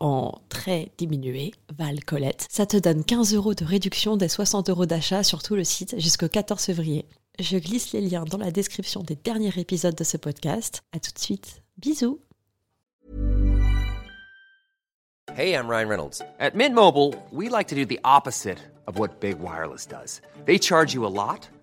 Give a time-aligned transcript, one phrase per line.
[0.00, 2.46] en très diminué, Val Colette.
[2.50, 5.98] Ça te donne 15 euros de réduction des 60 euros d'achat sur tout le site
[5.98, 7.06] jusqu'au 14 février.
[7.38, 10.82] Je glisse les liens dans la description des derniers épisodes de ce podcast.
[10.92, 11.62] À tout de suite.
[11.78, 12.18] Bisous.
[15.34, 16.20] Hey, I'm Ryan Reynolds.
[16.38, 20.20] At Mint Mobile, we like to do the opposite of what Big Wireless does.
[20.44, 21.48] They charge you a lot.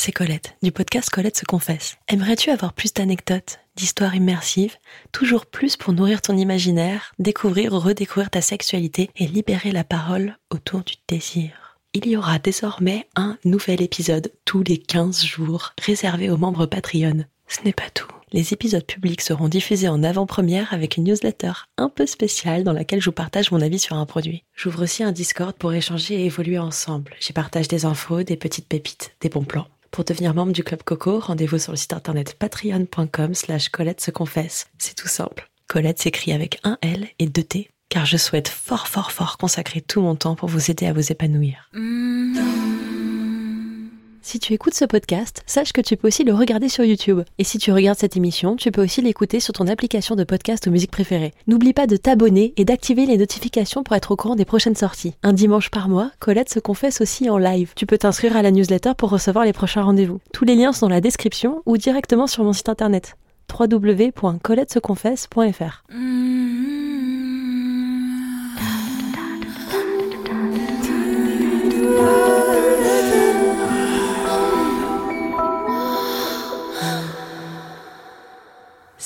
[0.00, 1.98] c'est Colette, du podcast Colette se confesse.
[2.08, 4.76] Aimerais-tu avoir plus d'anecdotes, d'histoires immersives,
[5.12, 10.38] toujours plus pour nourrir ton imaginaire, découvrir ou redécouvrir ta sexualité et libérer la parole
[10.48, 11.76] autour du désir?
[11.92, 17.26] Il y aura désormais un nouvel épisode tous les 15 jours, réservé aux membres Patreon.
[17.46, 18.08] Ce n'est pas tout.
[18.32, 23.02] Les épisodes publics seront diffusés en avant-première avec une newsletter un peu spéciale dans laquelle
[23.02, 24.44] je vous partage mon avis sur un produit.
[24.54, 27.16] J'ouvre aussi un Discord pour échanger et évoluer ensemble.
[27.20, 29.66] J'y partage des infos, des petites pépites, des bons plans.
[29.90, 34.10] Pour devenir membre du Club Coco, rendez-vous sur le site internet patreon.com slash Colette se
[34.10, 34.68] confesse.
[34.78, 35.50] C'est tout simple.
[35.66, 39.80] Colette s'écrit avec un L et deux T, car je souhaite fort fort fort consacrer
[39.80, 41.70] tout mon temps pour vous aider à vous épanouir.
[44.22, 47.22] Si tu écoutes ce podcast, sache que tu peux aussi le regarder sur YouTube.
[47.38, 50.66] Et si tu regardes cette émission, tu peux aussi l'écouter sur ton application de podcast
[50.66, 51.32] ou musique préférée.
[51.46, 55.14] N'oublie pas de t'abonner et d'activer les notifications pour être au courant des prochaines sorties.
[55.22, 57.72] Un dimanche par mois, Colette se confesse aussi en live.
[57.76, 60.20] Tu peux t'inscrire à la newsletter pour recevoir les prochains rendez-vous.
[60.34, 63.16] Tous les liens sont dans la description ou directement sur mon site internet
[63.58, 65.84] www.coletteseconfesse.fr.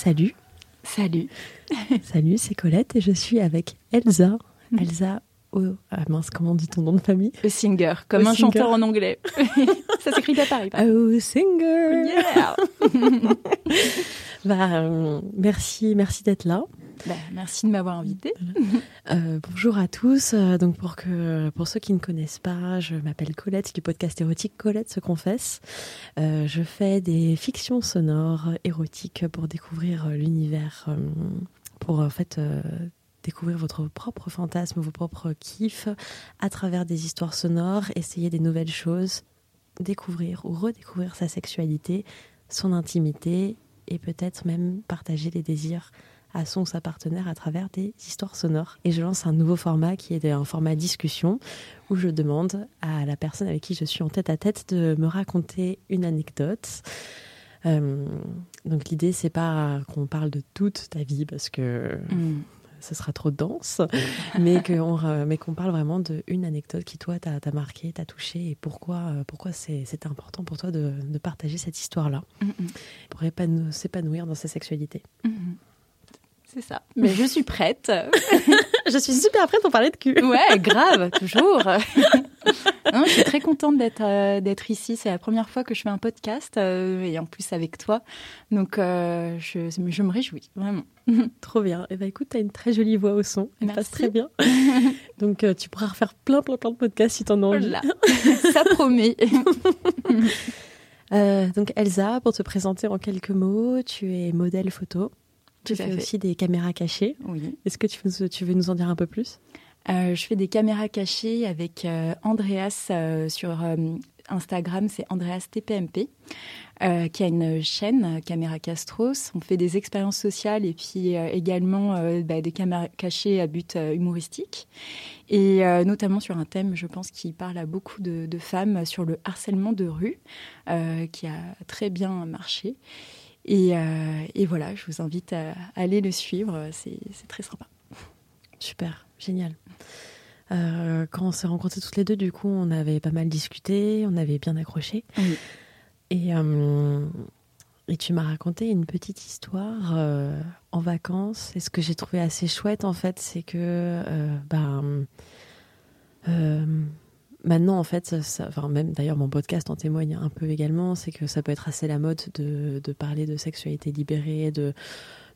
[0.04, 0.34] Salut.
[0.82, 1.28] Salut.
[2.03, 4.37] Salut, c'est Colette et je suis avec Elsa.
[4.70, 4.78] Mm.
[4.81, 5.22] Elsa
[5.54, 9.19] oh, ah mince, comment dit ton nom de famille Singer, comme un chanteur en anglais.
[10.00, 10.70] Ça s'écrit pas pareil.
[10.78, 12.04] Oh, Singer.
[12.06, 12.56] Yeah.
[14.44, 16.64] bah, euh, merci, merci d'être là.
[17.06, 18.32] Bah, merci de m'avoir invité.
[19.10, 20.32] Euh, bonjour à tous.
[20.32, 24.20] Euh, donc pour que pour ceux qui ne connaissent pas, je m'appelle Colette du podcast
[24.20, 25.60] érotique Colette se confesse.
[26.19, 30.88] Euh, je fais des fictions sonores érotiques pour découvrir l'univers,
[31.81, 32.41] pour en fait
[33.24, 35.88] découvrir votre propre fantasme, vos propres kiffs
[36.38, 39.22] à travers des histoires sonores, essayer des nouvelles choses,
[39.80, 42.04] découvrir ou redécouvrir sa sexualité,
[42.48, 43.56] son intimité
[43.88, 45.90] et peut-être même partager les désirs
[46.34, 48.78] à son ou sa partenaire à travers des histoires sonores.
[48.84, 51.38] Et je lance un nouveau format qui est un format discussion
[51.90, 54.96] où je demande à la personne avec qui je suis en tête à tête de
[54.98, 56.82] me raconter une anecdote.
[57.66, 58.04] Euh,
[58.64, 62.42] donc l'idée c'est pas qu'on parle de toute ta vie parce que mm.
[62.84, 63.80] Ce sera trop dense,
[64.38, 68.58] mais qu'on mais qu'on parle vraiment d'une anecdote qui toi t'a marqué, t'a touché et
[68.60, 72.68] pourquoi pourquoi c'est important pour toi de, de partager cette histoire là mm -mm.
[73.10, 73.20] pour
[73.72, 75.02] s'épanouir dans sa sexualité.
[75.24, 75.54] Mm-hmm.
[76.54, 76.82] C'est ça.
[76.94, 77.90] Mais je suis prête.
[78.86, 80.14] je suis super prête pour parler de cul.
[80.24, 81.62] Ouais, grave, toujours.
[82.46, 84.96] je suis très contente d'être euh, d'être ici.
[84.96, 88.02] C'est la première fois que je fais un podcast euh, et en plus avec toi.
[88.50, 90.85] Donc euh, je, je, me réjouis vraiment.
[91.41, 91.82] Trop bien.
[91.85, 93.50] Et eh ben écoute, tu as une très jolie voix au son.
[93.61, 94.29] Elle passe très bien.
[95.19, 97.73] Donc tu pourras refaire plein plein plein de podcasts si tu en as envie.
[98.52, 99.17] Ça promet.
[101.11, 105.11] donc Elsa, pour te présenter en quelques mots, tu es modèle photo.
[105.64, 107.17] Tu fais aussi des caméras cachées.
[107.25, 107.56] Oui.
[107.64, 109.40] Est-ce que tu veux, tu veux, nous en dire un peu plus?
[109.88, 113.62] Euh, Je fais des caméras cachées avec euh, Andreas euh, sur
[114.28, 116.08] Instagram, c'est Andreas TPMP,
[116.81, 119.32] qui a une chaîne, Caméra Castros.
[119.34, 124.66] On fait des expériences sociales et puis également bah, des caméras cachées à but humoristique.
[125.28, 129.19] Et notamment sur un thème, je pense, qui parle à beaucoup de, femmes sur le
[129.25, 130.19] harcèlement de rue,
[131.12, 132.76] qui a très bien marché.
[133.44, 133.75] Et,
[134.46, 137.66] voilà, je vous invite à aller le suivre, c'est très sympa.
[138.58, 139.55] Super, génial.
[140.53, 144.05] Euh, quand on s'est rencontrés toutes les deux, du coup, on avait pas mal discuté,
[144.06, 145.05] on avait bien accroché.
[146.11, 147.05] Et, euh,
[147.88, 150.41] et tu m'as raconté une petite histoire euh,
[150.71, 151.53] en vacances.
[151.56, 154.03] Et ce que j'ai trouvé assez chouette, en fait, c'est que
[154.49, 155.06] ben,
[157.43, 161.11] maintenant, en fait, ça, enfin, même d'ailleurs, mon podcast en témoigne un peu également, c'est
[161.11, 164.75] que ça peut être assez la mode de, de parler de sexualité libérée, de,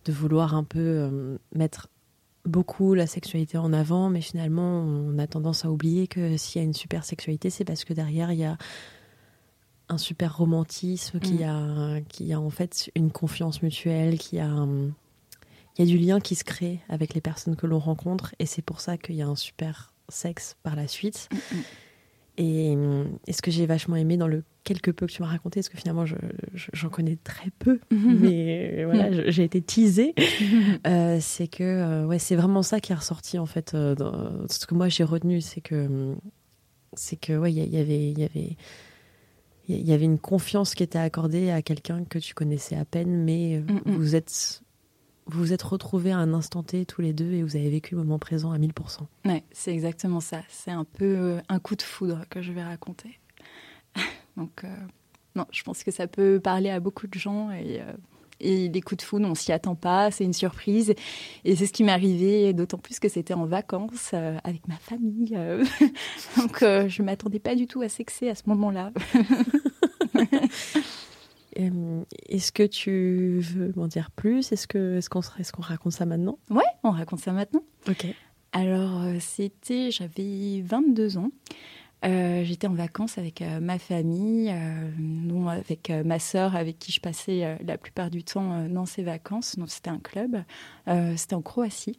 [0.05, 1.89] de vouloir un peu mettre
[2.49, 6.65] beaucoup la sexualité en avant, mais finalement, on a tendance à oublier que s'il y
[6.65, 8.57] a une super sexualité, c'est parce que derrière, il y a
[9.89, 12.33] un super romantisme, qui, mm.
[12.33, 14.67] a, a en fait une confiance mutuelle, qui a,
[15.77, 18.47] il y a du lien qui se crée avec les personnes que l'on rencontre, et
[18.47, 21.29] c'est pour ça qu'il y a un super sexe par la suite.
[22.39, 22.77] Et,
[23.31, 25.77] ce que j'ai vachement aimé dans le quelque peu que tu m'as raconté, parce que
[25.77, 28.19] finalement j'en connais très peu, mhm.
[28.21, 30.15] mais voilà, j'ai été teasée,
[30.87, 33.75] euh, c'est que euh, ouais, c'est vraiment ça qui est ressorti en fait.
[33.75, 36.15] Euh, dans, ce que moi j'ai retenu, c'est que
[36.95, 38.57] c'est que ouais, il y, avait il y avait
[39.69, 43.25] il y avait une confiance qui était accordée à quelqu'un que tu connaissais à peine,
[43.25, 43.97] mais mm, mm.
[43.97, 44.63] vous êtes
[45.29, 47.95] vous vous êtes retrouvés à un instant T tous les deux et vous avez vécu
[47.95, 48.73] le moment présent à 1000%.
[49.27, 50.41] Ouais, c'est exactement ça.
[50.49, 53.19] C'est un peu euh, un coup de foudre que je vais raconter.
[54.37, 54.75] Donc, euh,
[55.37, 57.93] non, je pense que ça peut parler à beaucoup de gens et, euh,
[58.41, 60.95] et les coups de foudre, on s'y attend pas, c'est une surprise.
[61.45, 65.37] Et c'est ce qui m'est arrivé, d'autant plus que c'était en vacances avec ma famille.
[66.37, 68.93] Donc, je m'attendais pas du tout à sexer à ce moment-là.
[71.59, 74.53] Euh, est-ce que tu veux m'en dire plus?
[74.53, 76.39] Est-ce que est-ce qu'on est qu'on raconte ça maintenant?
[76.51, 77.63] Ouais, on raconte ça maintenant.
[77.89, 78.07] Ok.
[78.53, 81.31] Alors euh, c'était, j'avais 22 ans.
[82.05, 84.55] Euh, j'étais en vacances avec ma famille,
[84.99, 89.59] non, avec ma sœur, avec qui je passais la plupart du temps dans ces vacances.
[89.59, 90.45] Donc c'était un club.
[91.17, 91.99] c'était en Croatie.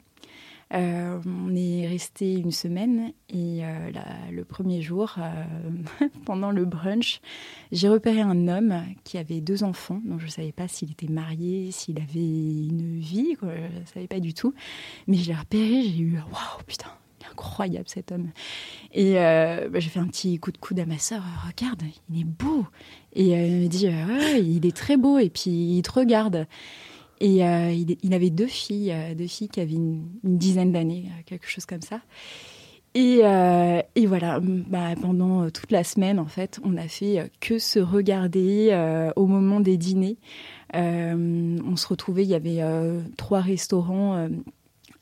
[0.71, 3.89] Euh, on est resté une semaine et euh,
[4.31, 7.21] le premier jour, euh, pendant le brunch,
[7.71, 9.99] j'ai repéré un homme qui avait deux enfants.
[10.05, 14.07] Donc je ne savais pas s'il était marié, s'il avait une vie, je ne savais
[14.07, 14.53] pas du tout.
[15.07, 16.91] Mais je l'ai repéré, j'ai eu waouh, putain,
[17.31, 18.29] incroyable cet homme.
[18.93, 21.23] Et bah, j'ai fait un petit coup de coude à ma sœur.
[21.47, 21.81] Regarde,
[22.11, 22.65] il est beau.
[23.13, 23.87] Et elle me dit,
[24.39, 25.17] il est très beau.
[25.17, 26.47] Et puis il te regarde.
[27.19, 31.21] Et euh, il, avait deux filles, euh, deux filles qui avaient une, dizaine d'années, euh,
[31.25, 32.01] quelque chose comme ça.
[32.95, 33.21] Et,
[34.07, 38.73] voilà, bah, pendant toute la semaine, en fait, on a fait que se regarder
[39.15, 40.17] au moment des dîners.
[40.73, 42.61] on se retrouvait, il y avait
[43.15, 44.27] trois restaurants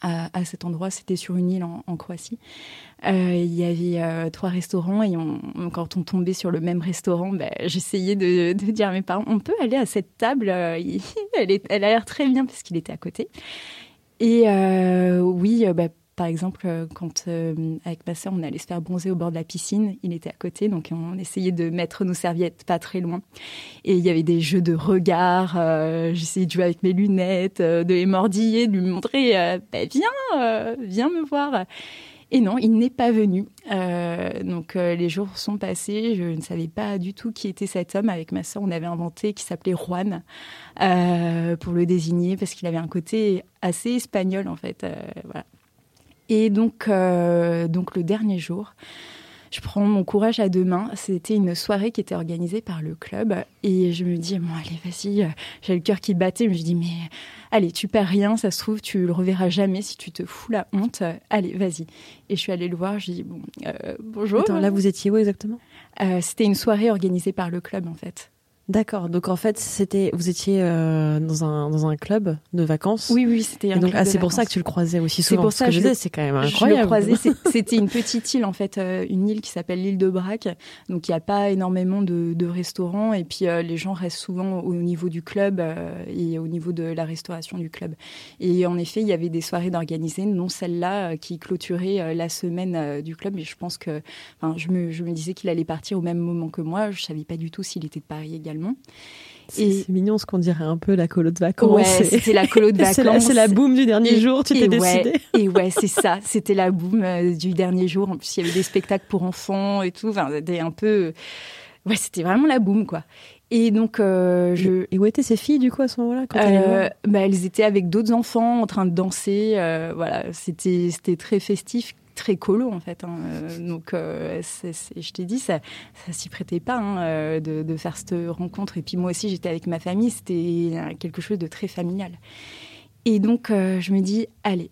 [0.01, 0.89] à, cet endroit.
[0.89, 2.39] C'était sur une île en, Croatie.
[3.05, 5.13] Euh, il y avait euh, trois restaurants et
[5.71, 9.39] quand on tombait sur le même restaurant, ben, j'essayais de, dire à mes parents on
[9.39, 10.49] peut aller à cette table.
[10.49, 10.79] Euh,
[11.37, 13.29] elle, est, a l'air très bien parce qu'il était à côté.
[14.19, 14.47] Et
[15.19, 19.11] oui, ben, par exemple, euh, quand euh, avec ma sœur, on allait se faire bronzer
[19.11, 22.15] au bord de la piscine, il était à côté, donc on essayait de mettre nos
[22.15, 23.21] serviettes pas très loin.
[23.85, 25.57] Et il y avait des jeux de regard.
[25.57, 30.75] Euh, j'essayais de jouer avec mes lunettes, de les mordiller, de lui montrer, bah, viens,
[30.79, 31.65] viens me voir.
[32.31, 33.45] Et non, il n'est pas venu.
[34.43, 36.15] donc les jours sont passés.
[36.15, 38.09] Je ne savais pas du tout qui était cet homme.
[38.09, 40.23] Avec ma sœur, on avait inventé qui s'appelait Juan
[41.59, 44.83] pour le désigner parce qu'il avait un côté assez espagnol en fait.
[45.23, 45.45] voilà.
[46.29, 48.73] Et donc, euh, donc le dernier jour,
[49.51, 50.89] je prends mon courage à deux mains.
[50.95, 53.33] C'était une soirée qui était organisée par le club.
[53.63, 55.29] Et je me dis, bon, allez, vas-y.
[55.61, 56.45] J'ai le cœur qui battait.
[56.45, 57.09] Je me dis, mais
[57.51, 58.35] allez, tu perds rien.
[58.35, 61.01] Ça se trouve, tu le reverras jamais si tu te fous la honte.
[61.29, 61.87] Allez, vas-y.
[62.29, 62.99] Et je suis allée le voir.
[62.99, 64.41] Je dis, bon, euh, bonjour.
[64.41, 65.59] Attends, là, vous étiez où exactement?
[66.01, 68.31] Euh, C'était une soirée organisée par le club, en fait.
[68.69, 69.07] D'accord.
[69.07, 73.09] Donc en fait, c'était vous étiez euh, dans un dans un club de vacances.
[73.13, 73.73] Oui, oui, c'était.
[73.79, 75.41] donc ah, c'est pour ça que tu le croisais aussi souvent.
[75.41, 76.75] C'est pour ça que je disais, c'est quand même incroyable.
[76.75, 77.33] Je le croisais.
[77.51, 80.49] C'était une petite île en fait, euh, une île qui s'appelle l'île de Brac.
[80.89, 84.17] Donc il n'y a pas énormément de, de restaurants et puis euh, les gens restent
[84.17, 85.63] souvent au niveau du club
[86.09, 87.95] et au niveau de la restauration du club.
[88.41, 93.01] Et en effet, il y avait des soirées d'organiser, non celle-là qui clôturait la semaine
[93.01, 93.35] du club.
[93.35, 94.01] Mais je pense que,
[94.41, 96.91] enfin, je me je me disais qu'il allait partir au même moment que moi.
[96.91, 98.56] Je savais pas du tout s'il était de Paris également.
[99.49, 101.71] C'est mignon ce qu'on dirait un peu la colo de vacances.
[101.71, 103.23] Ouais, c'était la colo de vacances.
[103.23, 105.13] c'est la, boum du dernier jour, tu t'es décidé.
[105.37, 108.09] Et ouais, c'est ça, c'était la boum euh, du dernier jour.
[108.09, 110.09] En plus, il y avait des spectacles pour enfants et tout.
[110.09, 111.13] Enfin, c'était un peu
[111.87, 113.03] ouais, c'était vraiment la boum, quoi.
[113.49, 114.85] Et donc, euh, je.
[114.91, 117.63] Et où étaient ces filles, du coup, à ce moment-là quand euh, bah, Elles étaient
[117.63, 119.53] avec d'autres enfants en train de danser.
[119.55, 123.03] Euh, voilà, c'était très festif, très colo, en fait.
[123.03, 123.17] Hein.
[123.59, 125.59] Donc, je t'ai dit, ça,
[126.05, 128.77] ça s'y prêtait pas hein, de, de, faire cette rencontre.
[128.77, 130.09] Et puis, moi aussi, j'étais avec ma famille.
[130.09, 132.11] C'était quelque chose de très familial.
[133.05, 134.69] Et donc, je me dis, allez,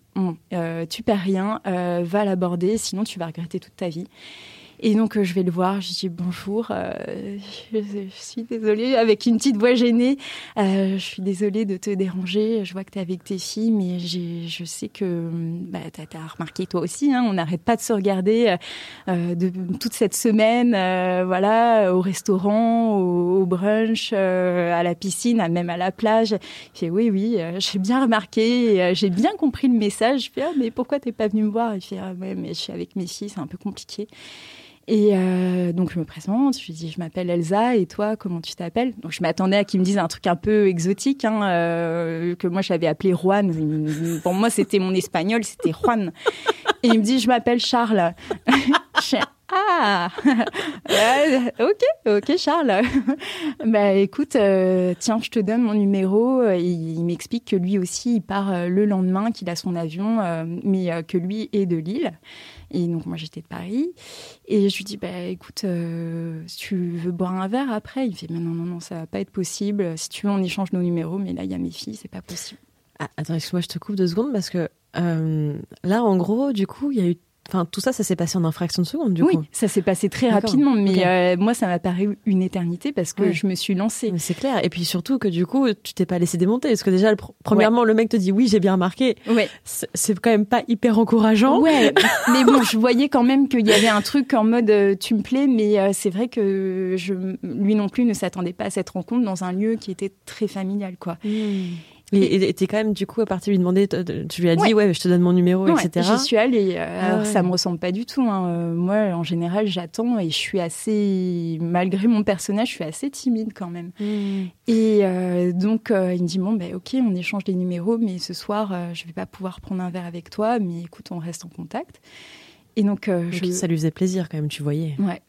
[0.89, 4.07] tu perds rien, va l'aborder, sinon tu vas regretter toute ta vie.
[4.79, 6.91] Et donc, euh, je vais le voir, je dis bonjour, euh,
[7.74, 7.79] je,
[8.12, 10.17] suis désolée, avec une petite voix gênée,
[10.58, 13.72] euh, je suis désolée de te déranger, je vois que tu es avec tes filles,
[13.72, 17.82] mais je sais que bah, tu as, remarqué toi aussi, hein, on n'arrête pas de
[17.82, 18.55] se regarder
[19.08, 20.72] de, toute cette semaine,
[21.25, 26.36] voilà, au restaurant, au, brunch, à la piscine, même à la plage.
[26.74, 30.25] Je fais oui, oui, j'ai bien remarqué, j'ai bien compris le message.
[30.25, 31.75] Je fais, ah, mais pourquoi t'es pas venu me voir?
[31.75, 34.08] Il fait, ah, mais je suis avec mes filles, c'est un peu compliqué.
[34.87, 38.39] Et euh, donc je me présente, je lui dis je m'appelle Elsa et toi comment
[38.39, 38.93] tu t'appelles?
[39.01, 42.47] Donc je m'attendais à qu'il me dise un truc un peu exotique hein, euh, que
[42.47, 43.51] moi j'avais appelé Juan.
[44.21, 46.11] Pour moi c'était mon espagnol, c'était Juan.
[46.83, 48.13] Et il me dit je m'appelle Charles.
[49.57, 50.09] ah
[51.59, 52.81] ok ok Charles.
[53.65, 56.47] bah écoute euh, tiens je te donne mon numéro.
[56.51, 60.19] Il m'explique que lui aussi il part le lendemain, qu'il a son avion,
[60.63, 62.11] mais que lui est de Lille.
[62.72, 63.91] Et donc moi j'étais de Paris.
[64.48, 68.15] Et je lui dis, bah, écoute, euh, si tu veux boire un verre après, il
[68.15, 69.98] fait, mais non, non, non, ça va pas être possible.
[69.98, 72.07] Si tu veux, on échange nos numéros, mais là, il y a mes filles, c'est
[72.07, 72.60] pas possible.
[73.00, 76.67] Ah, attends, excuse-moi, je te coupe deux secondes parce que euh, là, en gros, du
[76.67, 79.13] coup, il y a eu Enfin, tout ça, ça s'est passé en infraction de seconde,
[79.13, 79.41] du oui, coup.
[79.41, 83.13] Oui, ça s'est passé très rapidement, mais euh, moi, ça m'a paru une éternité parce
[83.13, 84.11] que je me suis lancée.
[84.17, 84.63] C'est clair.
[84.63, 86.69] Et puis surtout que du coup, tu t'es pas laissé démonter.
[86.69, 89.15] Parce que déjà, premièrement, le mec te dit oui, j'ai bien remarqué.
[89.27, 89.47] Ouais.
[89.63, 91.61] C'est quand même pas hyper encourageant.
[91.61, 91.93] Ouais.
[92.31, 95.13] mais bon, je voyais quand même qu'il y avait un truc en mode euh, tu
[95.13, 98.69] me plais, mais euh, c'est vrai que je, lui non plus ne s'attendait pas à
[98.71, 101.17] cette rencontre dans un lieu qui était très familial, quoi.
[101.23, 101.75] Mmh.
[102.24, 103.88] Et t'es quand même, du coup, à partir de lui demander,
[104.29, 106.07] tu lui as dit, ouais, je te donne mon numéro, etc.
[106.17, 106.75] J'y suis allée.
[106.77, 108.22] Euh, ah ça me ressemble pas du tout.
[108.22, 108.48] Hein.
[108.48, 113.10] Euh, moi, en général, j'attends et je suis assez, malgré mon personnage, je suis assez
[113.10, 113.91] timide quand même.
[114.00, 114.45] Hmm.
[114.67, 118.34] Et euh, donc, il me dit, bon, ben, ok, on échange les numéros, mais ce
[118.34, 121.50] soir, je vais pas pouvoir prendre un verre avec toi, mais écoute, on reste en
[121.50, 122.01] contact.
[122.77, 124.96] Et donc, euh, ça lui faisait plaisir quand même, tu voyais.
[125.00, 125.22] Ouais,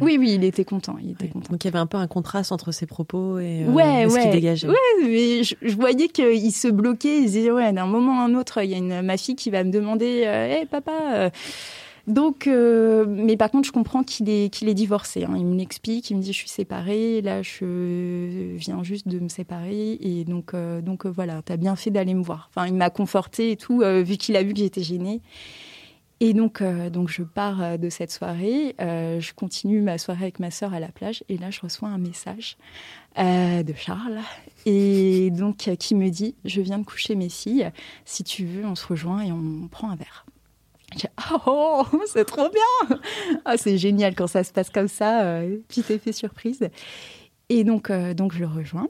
[0.00, 1.50] oui, oui, il était content, il était content.
[1.50, 4.30] Donc il y avait un peu un contraste entre ses propos et, euh, ce qu'il
[4.30, 4.68] dégageait.
[4.68, 7.18] Ouais, mais je, voyais qu'il se bloquait.
[7.18, 9.50] Il disait ouais, d'un moment à un autre, il y a une ma fille qui
[9.50, 11.32] va me demander, hé euh, papa.
[12.06, 15.24] Donc, mais par contre, je comprends qu'il est qu'il est divorcé.
[15.24, 15.34] Hein.
[15.36, 17.20] Il me l'explique, il me dit je suis séparée.
[17.20, 22.14] Là, je viens juste de me séparer et donc donc voilà, t'as bien fait d'aller
[22.14, 22.48] me voir.
[22.54, 25.20] Enfin, il m'a conforté et tout, vu qu'il a vu que j'étais gênée.
[26.24, 30.22] Et donc, euh, donc je pars euh, de cette soirée, euh, je continue ma soirée
[30.22, 32.56] avec ma sœur à la plage, et là je reçois un message
[33.16, 34.20] de Charles,
[34.64, 37.72] et donc qui me dit je viens de coucher mes filles,
[38.04, 40.24] si tu veux on se rejoint et on prend un verre.
[40.94, 41.06] Dis,
[41.46, 42.98] oh, c'est trop bien
[43.44, 46.68] ah, C'est génial quand ça se passe comme ça, petit effet surprise.
[47.48, 48.88] Et donc, donc je le rejoins.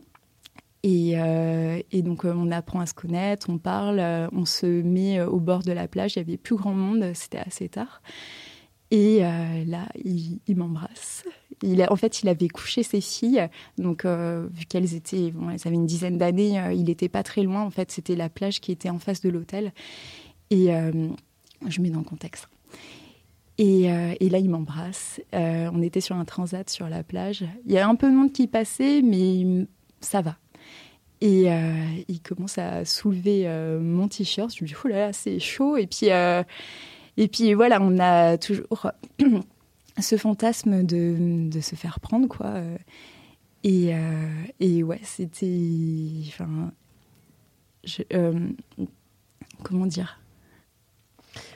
[0.84, 5.22] Euh, et, donc, euh, on apprend à se connaître, on parle, euh, on se met
[5.22, 6.16] au bord de la plage.
[6.16, 8.02] Il y avait plus grand monde, c'était assez tard.
[8.90, 11.24] Et là, il, m'embrasse.
[11.88, 13.48] En fait, il avait couché ses filles.
[13.78, 17.62] Donc, vu qu'elles étaient, bon, elles avaient une dizaine d'années, il n'était pas très loin.
[17.62, 19.72] En fait, c'était la plage qui était en face de l'hôtel.
[20.50, 22.50] Et je mets dans le contexte.
[23.56, 25.22] Et, et, là, il m'embrasse.
[25.32, 27.46] on était sur un transat sur la plage.
[27.64, 29.66] Il y a un peu de monde qui passait, mais
[30.02, 30.36] ça va.
[31.22, 34.52] Et euh, il commence à soulever euh, mon t-shirt.
[34.56, 35.76] Je me dis, oh là là, c'est chaud.
[35.76, 36.42] Et puis, euh,
[37.16, 38.90] et puis voilà, on a toujours
[40.00, 42.54] ce fantasme de, de, se faire prendre, quoi.
[43.62, 43.92] Et,
[44.58, 46.10] et ouais, c'était.
[46.26, 46.72] Enfin.
[49.62, 50.21] comment dire?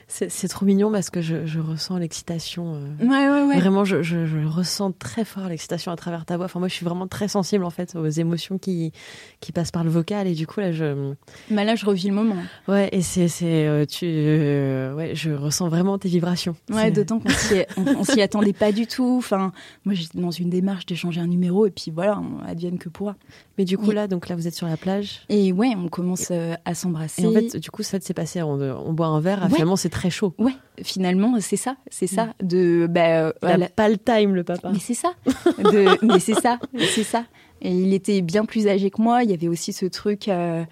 [0.09, 2.75] C'est trop mignon parce que je, je ressens l'excitation.
[2.75, 3.59] Euh, ouais, ouais, ouais.
[3.59, 6.45] Vraiment, je, je, je, ressens très fort l'excitation à travers ta voix.
[6.45, 8.93] Enfin, moi, je suis vraiment très sensible en fait aux émotions qui
[9.41, 11.13] qui passent par le vocal et du coup là, je.
[11.51, 12.37] Bah là, je revis le moment.
[12.69, 16.55] Ouais, et c'est euh, tu euh, ouais, je ressens vraiment tes vibrations.
[16.71, 19.15] Ouais, d'autant qu'on s'y on, s'y attendait pas du tout.
[19.17, 19.51] Enfin,
[19.83, 23.17] moi, j'étais dans une démarche d'échanger un numéro et puis voilà, on advienne que pourra.
[23.57, 25.23] Mais du coup là, donc là, vous êtes sur la plage.
[25.27, 27.23] Et ouais, on commence à s'embrasser.
[27.23, 28.41] Et en fait, du coup, ça s'est passé.
[28.41, 29.49] On, on boit un verre.
[29.51, 30.33] Finalement, c'est très chaud.
[30.37, 32.25] Ouais, finalement, c'est ça, c'est ça.
[32.25, 32.47] Mm.
[32.47, 34.69] De, bah, euh, pas le time, le papa.
[34.71, 35.13] Mais c'est ça.
[35.25, 37.25] De, mais c'est ça, c'est ça.
[37.61, 39.23] Et il était bien plus âgé que moi.
[39.23, 40.27] Il y avait aussi ce truc.
[40.27, 40.63] Euh,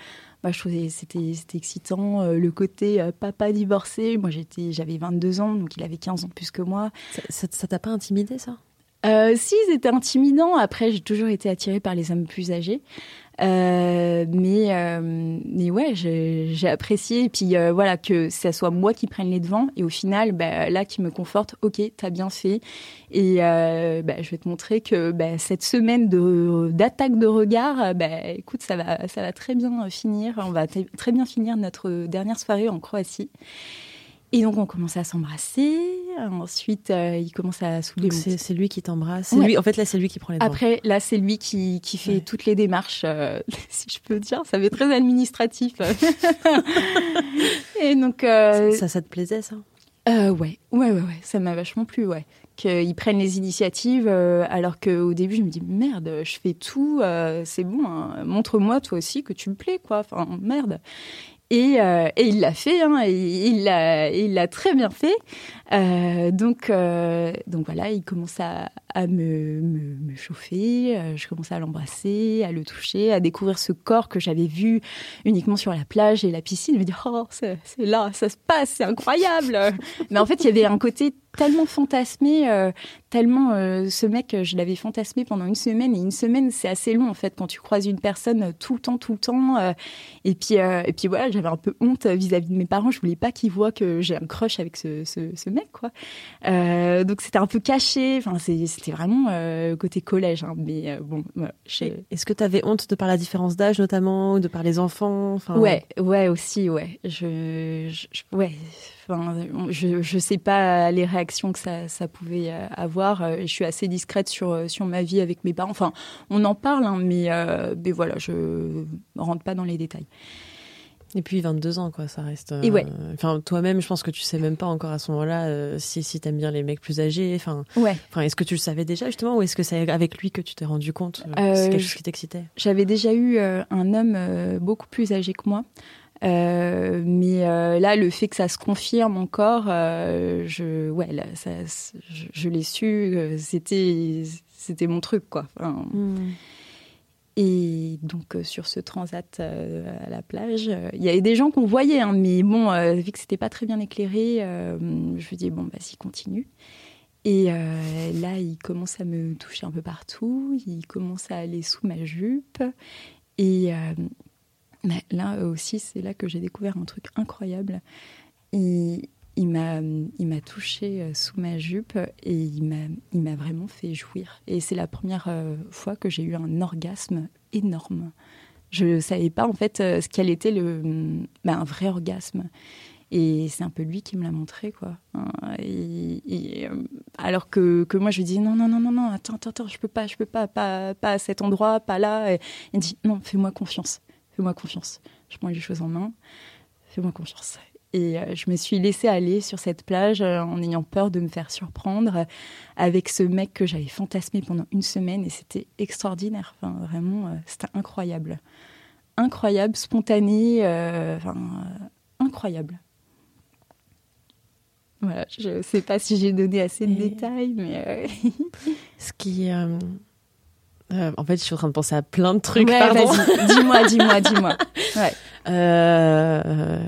[0.44, 5.42] bah, je trouvais c'était c'était excitant euh, le côté papa divorcé moi j'étais j'avais 22
[5.42, 6.92] ans donc il avait 15 ans de plus que moi
[7.30, 8.58] ça t'a pas intimidé ça?
[9.36, 10.56] Si, c'était intimidant.
[10.56, 12.82] Après, j'ai toujours été attirée par les hommes plus âgés.
[13.42, 17.26] Euh, mais, euh, mais ouais, j'ai apprécié.
[17.26, 19.68] Et puis euh, voilà, que ça soit moi qui prenne les devants.
[19.76, 22.62] Et au final, bah, là, qui me conforte, ok, t'as bien fait.
[23.12, 26.10] Et bah, je vais te montrer que bah, cette semaine
[26.72, 30.36] d'attaque de, regard, bah, écoute, ça va, ça va très bien finir.
[30.38, 33.30] On va très bien finir notre dernière soirée en Croatie.
[34.36, 35.78] Et donc on commence à s'embrasser.
[36.18, 38.12] Ensuite, euh, il commence à soulever.
[38.12, 39.34] C'est lui qui t'embrasse.
[39.34, 39.58] lui.
[39.58, 40.52] En fait, là, c'est lui qui prend les devants.
[40.52, 43.40] Après, là, c'est lui qui, qui fait toutes les démarches, euh,
[43.70, 44.42] si je peux dire.
[44.46, 45.74] Ça fait très administratif.
[47.82, 48.24] Et donc.
[48.24, 49.56] Euh, ça, ça te plaisait, ça?
[50.08, 50.30] Ouais.
[50.34, 52.26] ouais, ouais, ouais, ça m'a vachement plu, ouais.
[52.56, 57.02] Qu'ils prennent les initiatives, alors qu'au début, je me dis merde, je fais tout,
[57.44, 58.24] c'est bon, hein.
[58.24, 60.00] montre-moi toi aussi que tu me plais, quoi.
[60.00, 60.80] Enfin, merde.
[61.52, 65.16] Et, euh, et, il l'a fait, hein, il l'a, il l'a très bien fait.
[65.74, 71.28] Euh, donc, euh, donc voilà, il commence à, à me, me, me, chauffer, euh, je
[71.28, 74.82] commence à l'embrasser, à le toucher, à découvrir ce corps que j'avais vu
[75.24, 76.76] uniquement sur la plage et la piscine.
[76.76, 79.58] Je me dis, oh, c'est, c'est là, ça se passe, c'est incroyable.
[80.10, 82.72] Mais en fait, il y avait un côté tellement fantasmé, euh,
[83.10, 86.94] tellement euh, ce mec, je l'avais fantasmé pendant une semaine et une semaine, c'est assez
[86.94, 89.58] long en fait quand tu croises une personne euh, tout le temps, tout le temps.
[90.24, 92.92] et puis et puis voilà, j'avais un peu honte vis-à-vis de mes parents.
[92.92, 95.92] Je voulais pas qu'ils voient que j'ai un crush avec ce, ce, mec quoi.
[97.04, 98.18] donc c'était un peu caché.
[98.18, 99.30] Enfin c'était vraiment
[99.78, 100.44] côté collège.
[100.44, 101.24] Hein, mais bon,
[102.12, 105.34] est-ce que tu avais honte de par la différence d'âge notamment, de par les enfants
[105.34, 105.58] enfin...
[105.58, 107.00] Ouais, ouais aussi, ouais.
[107.04, 108.52] Je, je ouais
[109.08, 113.22] je ne sais pas les réactions que ça, ça pouvait euh, avoir.
[113.22, 115.72] Euh, je suis assez discrète sur, euh, sur ma vie avec mes parents.
[115.72, 115.94] Enfin,
[116.30, 117.30] on en parle, hein, mais,
[117.84, 118.86] mais voilà, je ne
[119.22, 120.08] rentre pas dans les détails.
[121.18, 122.54] Et puis 22 ans, quoi, ça reste.
[122.62, 122.86] Et ouais.
[123.14, 126.20] Enfin, toi-même, je pense que tu sais même pas encore à ce moment-là si, si
[126.26, 127.34] aimes bien les mecs plus âgés.
[127.36, 127.96] Enfin, ouais.
[128.10, 130.42] Enfin, est-ce que tu le savais déjà justement, ou est-ce que c'est avec lui que
[130.42, 132.44] tu t'es rendu compte C'est quelque chose qui t'excitait?
[132.58, 135.64] J'avais déjà eu un homme beaucoup plus âgé que moi.
[136.24, 141.26] Euh, mais euh, là, le fait que ça se confirme encore, euh, je, ouais, là,
[141.36, 141.52] ça,
[142.34, 144.24] je, l'ai su, c'était,
[144.56, 145.48] c'était mon truc, quoi.
[145.60, 146.32] Hmm.
[147.38, 152.00] Et donc sur ce transat à la plage, il y avait des gens qu'on voyait,
[152.00, 155.98] hein, mais bon, vu que c'était pas très bien éclairé, je me dis bon, vas-y,
[155.98, 156.48] continue.
[157.26, 161.86] Et là, il commence à me toucher un peu partout, il commence à aller sous
[161.86, 162.64] ma jupe.
[163.38, 163.74] Et
[165.12, 167.82] là aussi, c'est là que j'ai découvert un truc incroyable.
[168.54, 169.82] il m'a,
[170.42, 174.42] touché euh, sous ma jupe et il m'a, vraiment fait jouir.
[174.48, 178.12] Et c'est la première euh, fois que j'ai eu un orgasme énorme.
[178.72, 182.50] Je ne savais pas en fait euh, ce qu'elle était le, bah, un vrai orgasme.
[183.12, 184.98] Et c'est un peu lui qui me l'a montré, quoi.
[185.14, 185.32] Hein,
[187.20, 189.68] alors que, que, moi, je lui dis non, non, non, non, non, attends, attends, attends,
[189.68, 192.34] je peux pas, je peux pas, pas, pas à cet endroit, pas là.
[192.34, 192.40] Et
[192.74, 194.02] il me dit non, fais-moi confiance
[194.36, 195.02] fais-moi confiance.
[195.30, 196.12] Je prends les choses en main,
[196.90, 197.60] fais-moi confiance.
[197.94, 201.22] Et euh, je me suis laissée aller sur cette plage euh, en ayant peur de
[201.22, 202.26] me faire surprendre euh,
[202.76, 206.56] avec ce mec que j'avais fantasmé pendant une semaine et c'était extraordinaire.
[206.58, 208.40] Enfin, vraiment, c'était incroyable.
[209.16, 210.60] Incroyable, spontané,
[211.16, 211.36] enfin,
[212.20, 212.78] incroyable.
[215.00, 218.08] Voilà, je ne sais pas si j'ai donné assez de détails, mais.
[218.98, 219.50] Ce qui.
[220.94, 222.68] Euh, en fait, je suis en train de penser à plein de trucs.
[222.68, 223.12] pardon.
[223.48, 224.58] Dis-moi, dis-moi, dis-moi.
[225.48, 226.80] Euh,